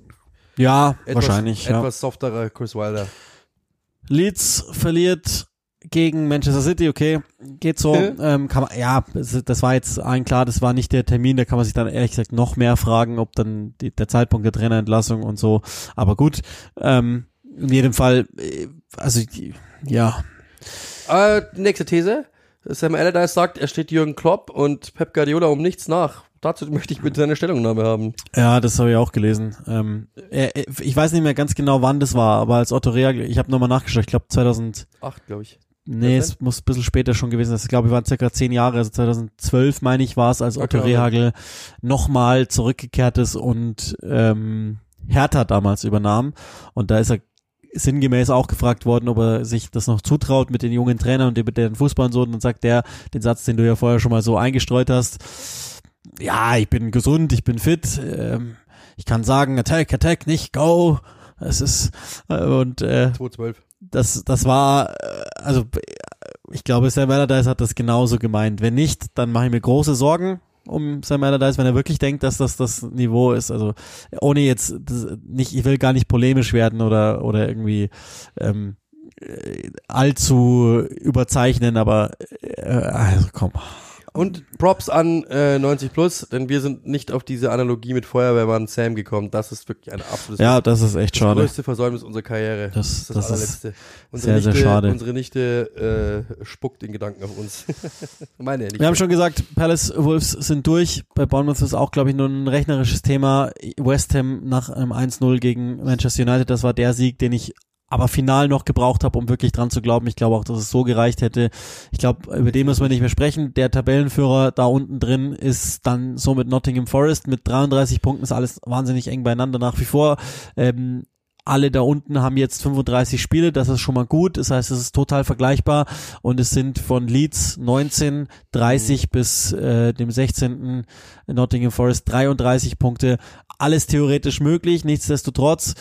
[0.57, 1.67] ja, etwas, wahrscheinlich.
[1.67, 2.01] Etwas ja.
[2.01, 3.07] softerer Chris Wilder.
[4.13, 5.47] Leeds verliert
[5.91, 7.21] gegen Manchester City, okay,
[7.61, 7.95] geht so.
[7.95, 11.45] ähm, kann man, ja, das war jetzt allen klar, das war nicht der Termin, da
[11.45, 14.53] kann man sich dann ehrlich gesagt noch mehr fragen, ob dann die, der Zeitpunkt der
[14.53, 15.63] Trainerentlassung und so.
[15.97, 16.41] Aber gut,
[16.79, 19.21] ähm, in jedem Fall, äh, also
[19.85, 20.23] ja.
[21.09, 22.27] Äh, nächste These.
[22.65, 26.93] Sam Allardyce sagt, er steht Jürgen Klopp und Pep Guardiola um nichts nach dazu möchte
[26.93, 28.13] ich bitte seine Stellungnahme haben.
[28.37, 29.57] Ja, das habe ich auch gelesen.
[29.67, 33.39] Ähm, ich weiß nicht mehr ganz genau, wann das war, aber als Otto Rea, ich
[33.39, 35.59] habe nochmal nachgeschaut, ich glaube 2008, glaube ich.
[35.85, 37.61] Nee, es muss ein bisschen später schon gewesen sein.
[37.61, 40.79] Ich glaube, wir waren circa zehn Jahre, also 2012 meine ich war es, als Otto
[40.79, 41.33] okay, Rehagel
[41.81, 44.79] nochmal zurückgekehrt ist und ähm,
[45.09, 46.35] Hertha damals übernahm.
[46.75, 47.19] Und da ist er
[47.75, 51.45] sinngemäß auch gefragt worden, ob er sich das noch zutraut mit den jungen Trainern und
[51.45, 52.23] mit den Fußball und so.
[52.23, 55.19] Und dann sagt der den Satz, den du ja vorher schon mal so eingestreut hast
[56.19, 58.57] ja, ich bin gesund, ich bin fit, ähm,
[58.97, 60.99] ich kann sagen, Attack, Attack, nicht Go.
[61.41, 61.91] Es ist
[62.29, 63.63] äh, und äh, 212.
[63.81, 65.65] das das war äh, also
[66.53, 68.61] ich glaube Sam Allardyce hat das genauso gemeint.
[68.61, 72.23] Wenn nicht, dann mache ich mir große Sorgen um Sam Allardyce, wenn er wirklich denkt,
[72.23, 73.51] dass das das Niveau ist.
[73.51, 73.75] Also
[74.21, 74.75] ohne jetzt
[75.27, 77.91] nicht, ich will gar nicht polemisch werden oder oder irgendwie
[78.39, 78.77] ähm,
[79.21, 83.53] äh, allzu überzeichnen, aber äh, also komm.
[84.15, 88.67] Und Props an äh, 90 Plus, denn wir sind nicht auf diese Analogie mit Feuerwehrmann
[88.67, 89.31] Sam gekommen.
[89.31, 91.41] Das ist wirklich ein absolutes Ja, das ist echt das schade.
[91.41, 92.71] größte Versäumnis unserer Karriere.
[92.75, 93.75] Das- das ist allerletzte.
[94.13, 94.91] sehr, Nichte, sehr schade.
[94.91, 97.65] Unsere Nichte äh, spuckt in Gedanken auf uns.
[98.39, 98.79] Meine nicht.
[98.81, 101.03] Wir haben schon gesagt, Palace Wolves sind durch.
[101.15, 103.51] Bei Bournemouth ist auch, glaube ich, nur ein rechnerisches Thema.
[103.79, 107.55] West Ham nach einem 1-0 gegen Manchester United, das war der Sieg, den ich
[107.93, 110.07] aber final noch gebraucht habe, um wirklich dran zu glauben.
[110.07, 111.51] Ich glaube auch, dass es so gereicht hätte.
[111.91, 113.53] Ich glaube, über den müssen wir nicht mehr sprechen.
[113.53, 118.33] Der Tabellenführer da unten drin ist dann so mit Nottingham Forest mit 33 Punkten, ist
[118.33, 120.17] alles wahnsinnig eng beieinander nach wie vor.
[120.57, 121.03] Ähm,
[121.45, 124.39] alle da unten haben jetzt 35 Spiele, das ist schon mal gut.
[124.39, 125.87] Das heißt, es ist total vergleichbar
[126.23, 130.87] und es sind von Leeds 19, 30 bis äh, dem 16.
[131.27, 133.19] Nottingham Forest 33 Punkte.
[133.59, 135.75] Alles theoretisch möglich, nichtsdestotrotz.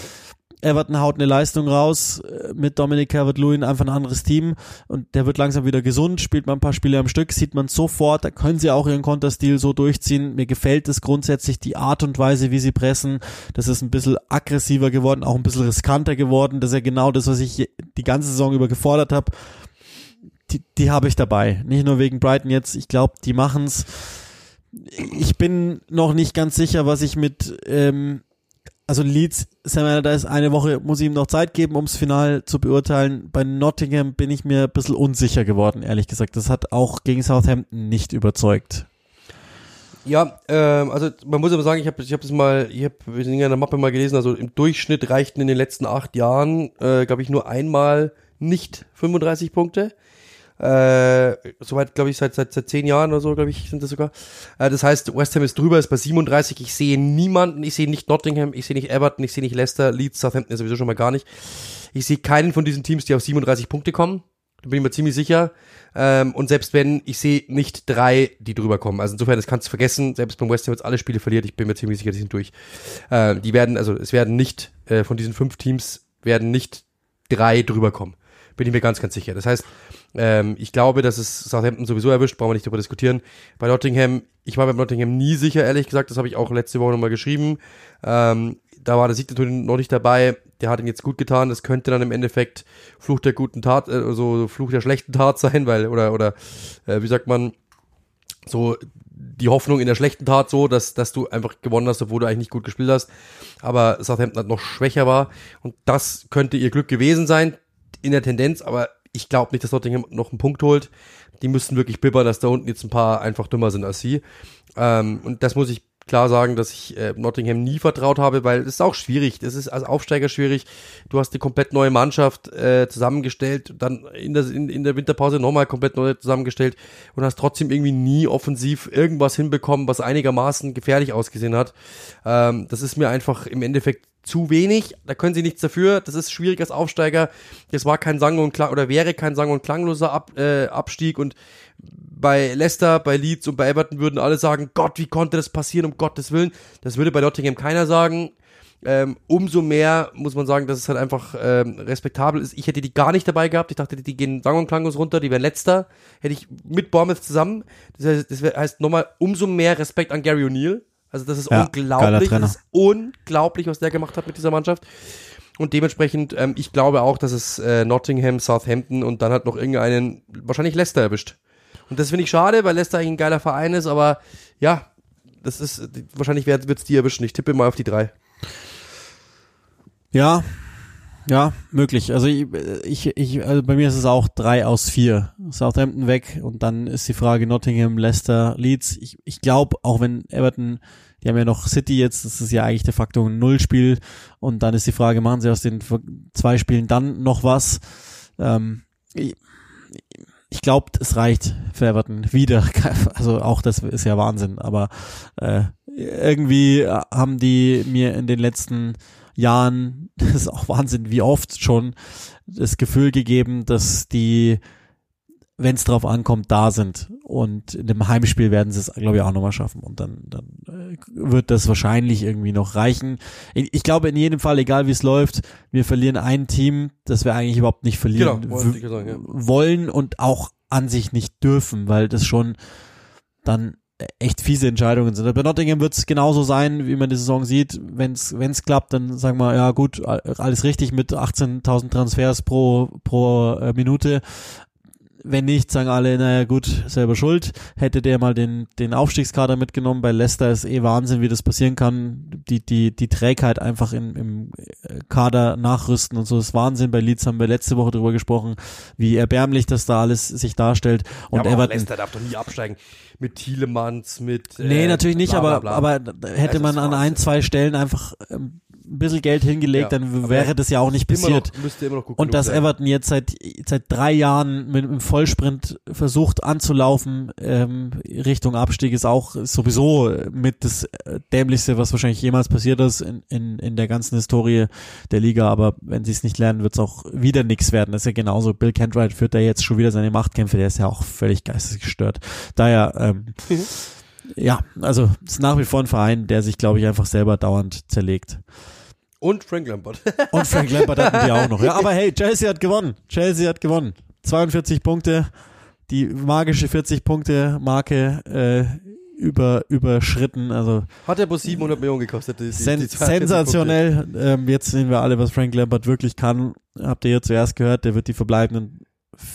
[0.61, 4.55] Everton haut eine Leistung raus äh, mit Dominic Calvert-Lewin, einfach ein anderes Team
[4.87, 7.67] und der wird langsam wieder gesund, spielt man ein paar Spiele am Stück, sieht man
[7.67, 10.35] sofort, da können sie auch ihren Konterstil so durchziehen.
[10.35, 13.19] Mir gefällt es grundsätzlich die Art und Weise, wie sie pressen.
[13.53, 16.59] Das ist ein bisschen aggressiver geworden, auch ein bisschen riskanter geworden.
[16.59, 19.31] Das ist ja genau das, was ich die ganze Saison über gefordert habe.
[20.51, 21.63] Die, die habe ich dabei.
[21.65, 23.85] Nicht nur wegen Brighton jetzt, ich glaube, die machen's.
[25.19, 28.21] Ich bin noch nicht ganz sicher, was ich mit ähm,
[28.91, 32.59] also Leeds, Sam Allardyce, eine Woche muss ich ihm noch Zeit geben, ums Final zu
[32.59, 33.29] beurteilen.
[33.31, 36.35] Bei Nottingham bin ich mir ein bisschen unsicher geworden, ehrlich gesagt.
[36.35, 38.87] Das hat auch gegen Southampton nicht überzeugt.
[40.03, 43.21] Ja, ähm, also man muss aber sagen, ich habe ich hab das mal, ich habe
[43.21, 47.05] in der Mappe mal gelesen, also im Durchschnitt reichten in den letzten acht Jahren, äh,
[47.05, 49.93] glaube ich, nur einmal nicht 35 Punkte.
[50.61, 53.89] Äh, soweit, glaube ich, seit, seit, seit zehn Jahren oder so, glaube ich, sind das
[53.89, 54.11] sogar.
[54.59, 56.61] Äh, das heißt, West Ham ist drüber, ist bei 37.
[56.61, 59.91] Ich sehe niemanden, ich sehe nicht Nottingham, ich sehe nicht Everton, ich sehe nicht Leicester,
[59.91, 61.25] Leeds, Southampton ist sowieso schon mal gar nicht.
[61.93, 64.23] Ich sehe keinen von diesen Teams, die auf 37 Punkte kommen.
[64.61, 65.51] Da bin ich mir ziemlich sicher.
[65.95, 69.01] Ähm, und selbst wenn, ich sehe nicht drei, die drüber kommen.
[69.01, 70.13] Also insofern, das kannst du vergessen.
[70.13, 71.45] Selbst beim West Ham jetzt alle Spiele verliert.
[71.45, 72.51] Ich bin mir ziemlich sicher, die sind durch.
[73.09, 76.85] Äh, die werden, also es werden nicht, äh, von diesen fünf Teams werden nicht
[77.29, 78.15] drei drüber kommen.
[78.55, 79.33] Bin ich mir ganz, ganz sicher.
[79.33, 79.65] Das heißt,
[80.15, 83.21] ähm, ich glaube, dass es Southampton sowieso erwischt, brauchen wir nicht darüber diskutieren.
[83.59, 86.79] Bei Nottingham, ich war bei Nottingham nie sicher, ehrlich gesagt, das habe ich auch letzte
[86.79, 87.57] Woche nochmal geschrieben.
[88.03, 90.37] Ähm, da war der Sieg natürlich noch nicht dabei.
[90.59, 91.49] Der hat ihn jetzt gut getan.
[91.49, 92.65] Das könnte dann im Endeffekt
[92.99, 96.33] Fluch der guten Tat, äh, also Fluch der schlechten Tat sein, weil, oder, oder,
[96.87, 97.53] äh, wie sagt man,
[98.45, 98.75] so
[99.13, 102.25] die Hoffnung in der schlechten Tat so, dass, dass du einfach gewonnen hast, obwohl du
[102.25, 103.09] eigentlich nicht gut gespielt hast.
[103.61, 105.29] Aber Southampton hat noch schwächer war.
[105.61, 107.55] Und das könnte ihr Glück gewesen sein
[108.01, 110.89] in der Tendenz, aber ich glaube nicht, dass Nottingham noch einen Punkt holt.
[111.41, 114.21] Die müssten wirklich bibbern, dass da unten jetzt ein paar einfach dümmer sind als sie.
[114.77, 118.61] Ähm, und das muss ich klar sagen, dass ich äh, Nottingham nie vertraut habe, weil
[118.61, 119.39] es ist auch schwierig.
[119.39, 120.65] Das ist als Aufsteiger schwierig.
[121.09, 125.39] Du hast eine komplett neue Mannschaft äh, zusammengestellt, dann in der, in, in der Winterpause
[125.39, 126.75] nochmal komplett neu zusammengestellt
[127.15, 131.73] und hast trotzdem irgendwie nie offensiv irgendwas hinbekommen, was einigermaßen gefährlich ausgesehen hat.
[132.25, 134.95] Ähm, das ist mir einfach im Endeffekt zu wenig.
[135.05, 136.01] Da können sie nichts dafür.
[136.01, 137.29] Das ist schwierig als Aufsteiger.
[137.71, 141.17] Das war kein Sang und Klang oder wäre kein Sang und klangloser Ab, äh, Abstieg
[141.19, 141.35] und
[141.79, 145.87] bei Leicester, bei Leeds und bei Everton würden alle sagen, Gott, wie konnte das passieren,
[145.87, 146.51] um Gottes Willen.
[146.81, 148.31] Das würde bei Nottingham keiner sagen.
[148.83, 152.53] Ähm, umso mehr muss man sagen, dass es halt einfach ähm, respektabel ist.
[152.57, 153.71] Ich hätte die gar nicht dabei gehabt.
[153.71, 155.87] Ich dachte, die gehen sang- und klanglos runter, die wären letzter.
[156.19, 157.63] Hätte ich mit Bournemouth zusammen.
[157.97, 160.81] Das heißt, das heißt nochmal umso mehr Respekt an Gary O'Neill.
[161.11, 162.29] Also das ist Ja, unglaublich.
[162.29, 164.85] Das ist unglaublich, was der gemacht hat mit dieser Mannschaft.
[165.59, 169.55] Und dementsprechend, ähm, ich glaube auch, dass es äh, Nottingham, Southampton und dann hat noch
[169.55, 171.37] irgendeinen, wahrscheinlich Leicester erwischt.
[171.89, 174.19] Und das finde ich schade, weil Leicester eigentlich ein geiler Verein ist, aber
[174.59, 174.87] ja,
[175.43, 177.23] das ist, wahrscheinlich wird es die erwischen.
[177.25, 178.11] Ich tippe mal auf die drei.
[180.11, 180.43] Ja,
[181.31, 182.11] ja, möglich.
[182.11, 182.45] Also ich,
[182.83, 185.33] ich, ich also bei mir ist es auch drei aus vier.
[185.49, 188.97] Southampton weg und dann ist die Frage Nottingham, Leicester, Leeds.
[188.97, 190.79] Ich, ich glaube, auch wenn Everton,
[191.23, 193.99] die haben ja noch City jetzt, das ist ja eigentlich de facto ein Nullspiel
[194.41, 195.79] und dann ist die Frage, machen sie aus den
[196.33, 197.79] zwei Spielen dann noch was?
[198.37, 198.81] Ähm,
[199.13, 199.33] ich
[200.53, 202.67] ich glaube, es reicht für Everton wieder.
[203.15, 204.89] Also auch das ist ja Wahnsinn, aber
[205.37, 205.63] äh,
[205.95, 208.95] irgendwie haben die mir in den letzten
[209.35, 211.95] Jahren, das ist auch Wahnsinn, wie oft schon
[212.45, 214.59] das Gefühl gegeben, dass die,
[215.57, 217.11] wenn es drauf ankommt, da sind.
[217.23, 219.81] Und in dem Heimspiel werden sie es, glaube ich, auch nochmal schaffen.
[219.81, 223.19] Und dann, dann äh, wird das wahrscheinlich irgendwie noch reichen.
[223.53, 227.33] Ich, glaube in jedem Fall, egal wie es läuft, wir verlieren ein Team, das wir
[227.33, 229.17] eigentlich überhaupt nicht verlieren Genau, wollte ich sagen, ja.
[229.23, 232.55] wollen und auch an sich nicht dürfen, weil das schon
[233.43, 233.77] dann
[234.19, 235.33] echt fiese Entscheidungen sind.
[235.33, 237.79] Bei Nottingham wird es genauso sein, wie man die Saison sieht.
[237.81, 243.55] Wenn es klappt, dann sagen wir, ja gut, alles richtig mit 18.000 Transfers pro, pro
[243.55, 244.21] äh, Minute.
[245.23, 247.51] Wenn nicht, sagen alle, naja gut, selber schuld.
[247.75, 251.75] Hätte der mal den, den Aufstiegskader mitgenommen, bei Leicester ist eh Wahnsinn, wie das passieren
[251.75, 252.43] kann.
[252.49, 254.51] Die, die, die Trägheit einfach im, im
[255.09, 256.91] Kader nachrüsten und so ist Wahnsinn.
[256.91, 258.55] Bei Leeds haben wir letzte Woche drüber gesprochen,
[258.97, 261.03] wie erbärmlich das da alles sich darstellt.
[261.29, 262.77] Und ja, aber Everton, Leicester darf doch nie absteigen.
[263.19, 264.59] Mit Thielemanns, mit.
[264.59, 266.11] Äh, nee, natürlich nicht, bla, bla, aber, bla.
[266.11, 268.60] aber hätte man an ein, zwei Stellen einfach ähm,
[268.91, 271.53] ein bisschen Geld hingelegt, Ja, dann wäre das ja auch nicht passiert.
[271.55, 272.57] noch, müsste immer noch gut Und dass sein.
[272.57, 273.33] Everton jetzt seit,
[273.67, 280.63] seit drei Jahren mit einem Vollsprint versucht anzulaufen ähm, Richtung Abstieg ist auch sowieso mit
[280.63, 284.67] das äh, Dämlichste, was wahrscheinlich jemals passiert ist in, in, in der ganzen Historie
[285.11, 285.47] der Liga.
[285.47, 287.91] Aber wenn sie es nicht lernen, wird es auch wieder nichts werden.
[287.91, 288.53] Das ist ja genauso.
[288.53, 290.57] Bill Kentright führt da jetzt schon wieder seine Machtkämpfe.
[290.57, 292.19] Der ist ja auch völlig geistesgestört.
[292.55, 293.25] Daher, ähm,
[294.35, 297.37] ja, also es ist nach wie vor ein Verein, der sich, glaube ich, einfach selber
[297.37, 298.39] dauernd zerlegt.
[299.21, 300.01] Und Frank Lampard.
[300.31, 301.61] Und Frank Lampard hatten die auch noch.
[301.63, 302.95] Ja, aber hey, Chelsea hat gewonnen.
[303.07, 303.93] Chelsea hat gewonnen.
[304.23, 305.27] 42 Punkte,
[305.91, 310.51] die magische 40 Punkte Marke äh, über überschritten.
[310.51, 312.39] Also Hat er bloß 700 Millionen gekostet.
[312.39, 314.07] Die, sen die 42 sensationell.
[314.15, 316.53] Ähm, jetzt sehen wir alle, was Frank Lampard wirklich kann.
[316.79, 317.85] Habt ihr hier zuerst gehört?
[317.85, 318.79] Der wird die verbleibenden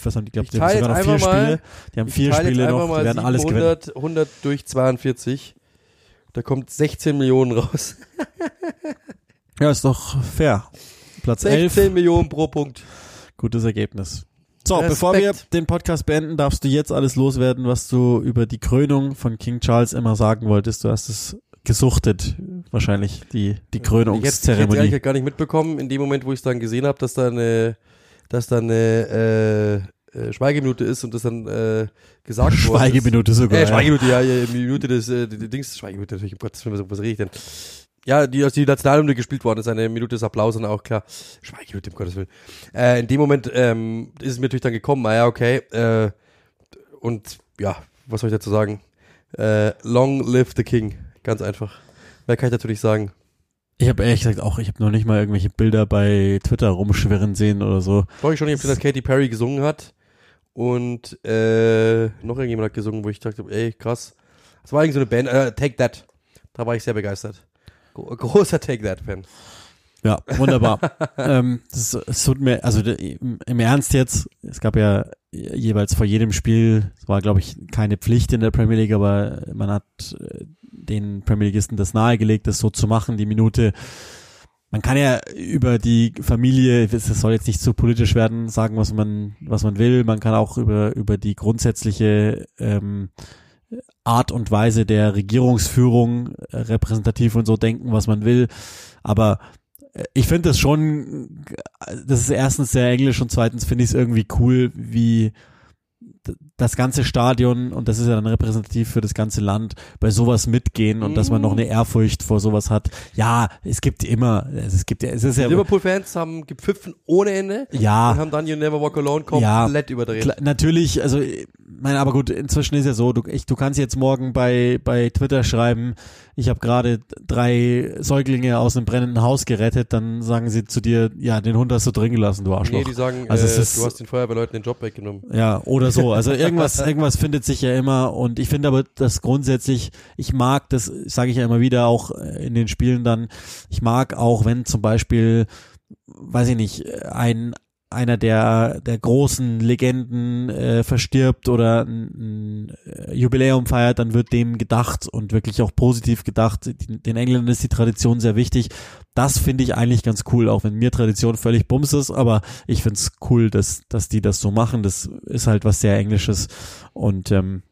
[0.03, 1.61] was haben die, glaube Ich die haben sogar noch vier mal- Spiele.
[1.95, 3.61] Die haben vier Spiele noch, die werden alles gewinnen.
[3.61, 5.55] 700, 100 durch 42.
[6.33, 7.97] Da kommt 16 Millionen raus.
[9.59, 10.65] Ja, ist doch fair.
[11.23, 11.73] Platz 11.
[11.73, 12.83] 16 Millionen pro Punkt.
[13.37, 14.27] Gutes Ergebnis.
[14.67, 14.91] So, Respekt.
[14.91, 19.15] bevor wir den Podcast beenden, darfst du jetzt alles loswerden, was du über die Krönung
[19.15, 20.85] von King Charles immer sagen wolltest.
[20.85, 22.37] Du hast es gesuchtet,
[22.71, 25.01] wahrscheinlich, die, die hätte ich hätte Krönungszeremonie.
[25.01, 27.77] gar nicht mitbekommen, in dem Moment, wo ich es dann gesehen habe, dass da eine,
[28.29, 29.83] dass da eine
[30.15, 31.87] äh, äh, Schweigeminute ist und das dann äh,
[32.25, 32.61] gesagt ist.
[32.61, 33.59] Schweigeminute sogar.
[33.59, 33.69] Äh, ja.
[33.69, 37.11] Schweigeminute, ja, ja, Minute des äh, Dings, Schweigeminute natürlich, um Gottes Willen, was, was rede
[37.11, 37.31] ich denn?
[38.07, 41.03] Ja, die, als die Nationalhymne gespielt worden ist, eine Minute des Applaus und auch klar,
[41.43, 42.29] Schweigeminute, um Gottes Willen.
[42.73, 46.13] Äh, in dem Moment ähm, ist es mir natürlich dann gekommen, ah ja, okay, äh,
[47.01, 47.77] und ja,
[48.07, 48.81] was soll ich dazu sagen?
[49.37, 50.95] Äh, long live the King,
[51.25, 51.81] ganz einfach.
[52.29, 53.11] Mehr kann ich natürlich sagen.
[53.79, 57.35] Ich habe ehrlich gesagt auch, ich habe noch nicht mal irgendwelche Bilder bei Twitter rumschwirren
[57.35, 58.05] sehen oder so.
[58.21, 59.95] Glaube ich schon, ich habe dass Katy Perry gesungen hat
[60.55, 64.15] und äh, noch irgendjemand hat gesungen, wo ich dachte, ey, krass.
[64.63, 66.07] Das war eigentlich so eine Band, äh, Take That.
[66.55, 67.46] Da war ich sehr begeistert.
[67.97, 69.27] Gro großer Take That-Fan.
[70.05, 70.79] Ja, wunderbar.
[71.19, 76.07] ähm, das, es tut mir, also im, im Ernst jetzt, es gab ja jeweils vor
[76.07, 79.85] jedem Spiel, es war glaube ich keine Pflicht in der Premier League, aber man hat
[80.21, 83.73] äh, den Premier Leaguisten das nahegelegt, das so zu machen, die Minute.
[84.71, 88.93] Man kann ja über die Familie, es soll jetzt nicht zu politisch werden, sagen, was
[88.93, 90.05] man, was man will.
[90.05, 93.11] Man kann auch über, über die grundsätzliche ähm,
[94.07, 98.49] Art und Weise der Regierungsführung äh, repräsentativ und so denken, was man will.
[99.03, 99.39] Aber
[99.93, 101.45] äh, ich finde das schon,
[102.07, 105.33] das ist erstens sehr englisch und zweitens finde ich es irgendwie cool, wie
[106.59, 110.47] das ganze Stadion, und das ist ja dann repräsentativ für das ganze Land, bei sowas
[110.47, 112.89] mitgehen und dass man noch eine Ehrfurcht vor sowas hat.
[113.15, 117.69] Ja, es gibt immer, es gibt ja, es ist ja, Liverpool-Fans haben gepfiffen ohne Ende
[117.73, 119.65] und ja, haben dann You Never Walk Alone Ja.
[119.65, 120.23] komplett überdreht.
[120.23, 121.47] Klar, natürlich, also ich
[121.79, 125.11] meine, aber gut, inzwischen ist ja so, du, ich, du kannst jetzt morgen bei, bei
[125.11, 125.95] Twitter schreiben,
[126.37, 131.11] ich habe gerade drei Säuglinge aus einem brennenden Haus gerettet, dann sagen sie zu dir,
[131.19, 132.79] ja, den Hund hast du drin gelassen, du Arschloch.
[132.79, 135.23] Nee, die sagen, Also äh, ist- du hast den Feuerwehrleuten den Job weggenommen.
[135.33, 136.13] Ja, oder so.
[136.13, 138.15] Also irgendwas, irgendwas findet sich ja immer.
[138.15, 142.11] Und ich finde aber, dass grundsätzlich, ich mag, das sage ich ja immer wieder auch
[142.11, 143.29] in den Spielen dann,
[143.69, 145.47] ich mag auch, wenn zum Beispiel,
[146.07, 147.55] weiß ich nicht, ein
[147.89, 154.33] einer der der großen Legenden äh, verstirbt oder ein, ein äh, Jubiläum feiert, dann wird
[154.33, 156.67] dem gedacht und wirklich auch positiv gedacht.
[156.67, 158.71] Den Engländern ist die Tradition sehr wichtig.
[159.17, 162.83] Das finde ich eigentlich ganz cool, auch wenn mir Tradition völlig bums ist, aber ich
[162.83, 164.83] finde es cool, dass, dass die das so machen.
[164.83, 166.49] Das ist halt was sehr Englisches
[166.93, 167.63] und ähm,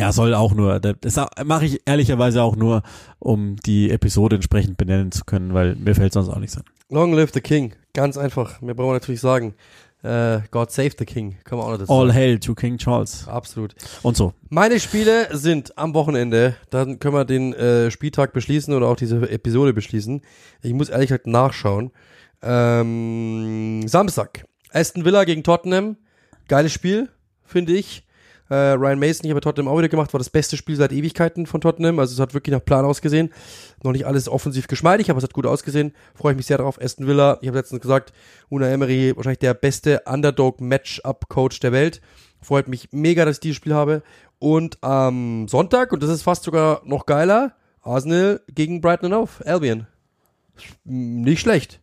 [0.00, 2.82] ja, soll auch nur, das mache ich ehrlicherweise auch nur,
[3.20, 6.64] um die Episode entsprechend benennen zu können, weil mir fällt sonst auch nichts an.
[6.88, 7.74] Long live the King.
[7.94, 8.60] Ganz einfach.
[8.60, 9.54] Mehr brauchen wir natürlich sagen.
[10.02, 11.36] Äh, God save the King.
[11.44, 12.18] Kann man auch noch dazu All sagen.
[12.18, 13.74] hail to King Charles Absolut.
[14.02, 14.32] und so.
[14.48, 16.56] Meine Spiele sind am Wochenende.
[16.70, 20.20] Dann können wir den äh, Spieltag beschließen oder auch diese Episode beschließen.
[20.62, 21.92] Ich muss ehrlich gesagt nachschauen.
[22.42, 24.44] Ähm, Samstag.
[24.72, 25.96] Aston Villa gegen Tottenham.
[26.48, 27.08] Geiles Spiel,
[27.44, 28.04] finde ich.
[28.50, 31.46] Äh, Ryan Mason, ich habe Tottenham auch wieder gemacht, war das beste Spiel seit Ewigkeiten
[31.46, 31.98] von Tottenham.
[31.98, 33.32] Also es hat wirklich nach Plan ausgesehen.
[33.82, 35.92] Noch nicht alles offensiv geschmeidig, aber es hat gut ausgesehen.
[36.14, 36.80] Freue ich mich sehr darauf.
[36.80, 38.12] Aston Villa, ich habe letztens gesagt,
[38.50, 42.00] Una Emery, wahrscheinlich der beste Underdog-Matchup-Coach der Welt.
[42.40, 44.02] Freut mich mega, dass ich dieses Spiel habe.
[44.38, 49.86] Und am Sonntag, und das ist fast sogar noch geiler, Arsenal gegen Brighton Hove, Albion.
[50.84, 51.80] Nicht schlecht.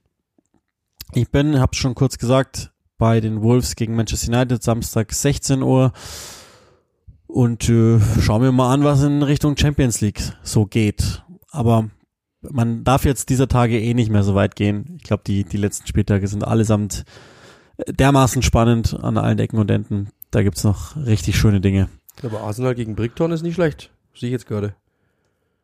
[1.13, 5.93] Ich bin, hab's schon kurz gesagt, bei den Wolves gegen Manchester United, Samstag 16 Uhr.
[7.29, 11.23] Und äh, schauen wir mal an, was in Richtung Champions League so geht.
[11.51, 11.91] Aber
[12.41, 14.95] man darf jetzt dieser Tage eh nicht mehr so weit gehen.
[14.97, 17.05] Ich glaube, die, die letzten Spieltage sind allesamt
[17.87, 20.09] dermaßen spannend an allen Ecken und Enden.
[20.31, 21.87] Da gibt's noch richtig schöne Dinge.
[22.23, 23.91] Aber Arsenal gegen Brickton ist nicht schlecht.
[24.15, 24.73] Sehe ich jetzt gerade.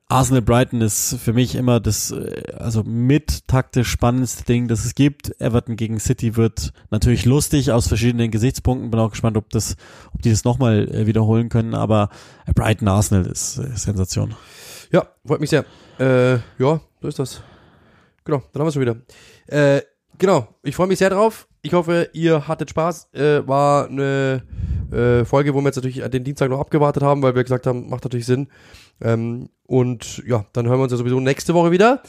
[0.08, 4.93] Arsenal Brighton ist für mich immer das, äh, also mit taktisch spannendste Ding, das es
[4.93, 5.39] gibt.
[5.41, 8.91] Everton gegen City wird natürlich lustig aus verschiedenen Gesichtspunkten.
[8.91, 9.78] Bin auch gespannt, ob das,
[10.14, 11.74] ob die das nochmal äh, wiederholen können.
[11.74, 12.10] Aber
[12.53, 14.36] Brighton Arsenal ist äh, Sensation.
[14.91, 15.66] Ja, freut mich sehr.
[15.99, 17.41] Äh, ja, so ist das.
[18.26, 18.97] Genau, dann haben wir schon wieder.
[19.47, 19.82] Äh,
[20.20, 21.47] genau, ich freue mich sehr drauf.
[21.64, 23.12] Ich hoffe, ihr hattet Spaß.
[23.14, 24.43] Äh, war eine
[24.91, 27.89] äh, Folge, wo wir jetzt natürlich den Dienstag noch abgewartet haben, weil wir gesagt haben,
[27.89, 28.49] macht natürlich Sinn.
[29.01, 32.01] Ähm, und ja, dann hören wir uns ja sowieso nächste Woche wieder.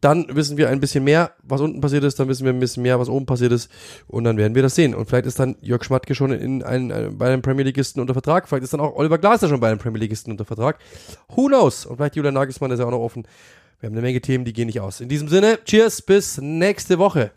[0.00, 2.82] Dann wissen wir ein bisschen mehr, was unten passiert ist, dann wissen wir ein bisschen
[2.82, 3.70] mehr, was oben passiert ist
[4.06, 4.94] und dann werden wir das sehen.
[4.94, 8.12] Und vielleicht ist dann Jörg Schmatke schon in ein, ein, bei einem Premier Leagueisten unter
[8.12, 10.78] Vertrag, vielleicht ist dann auch Oliver Glasner schon bei einem Premier Leagueisten unter Vertrag.
[11.34, 11.86] Who knows?
[11.86, 13.26] Und vielleicht Julian Nagelsmann ist ja auch noch offen.
[13.80, 15.00] Wir haben eine Menge Themen, die gehen nicht aus.
[15.00, 17.32] In diesem Sinne, cheers, bis nächste Woche.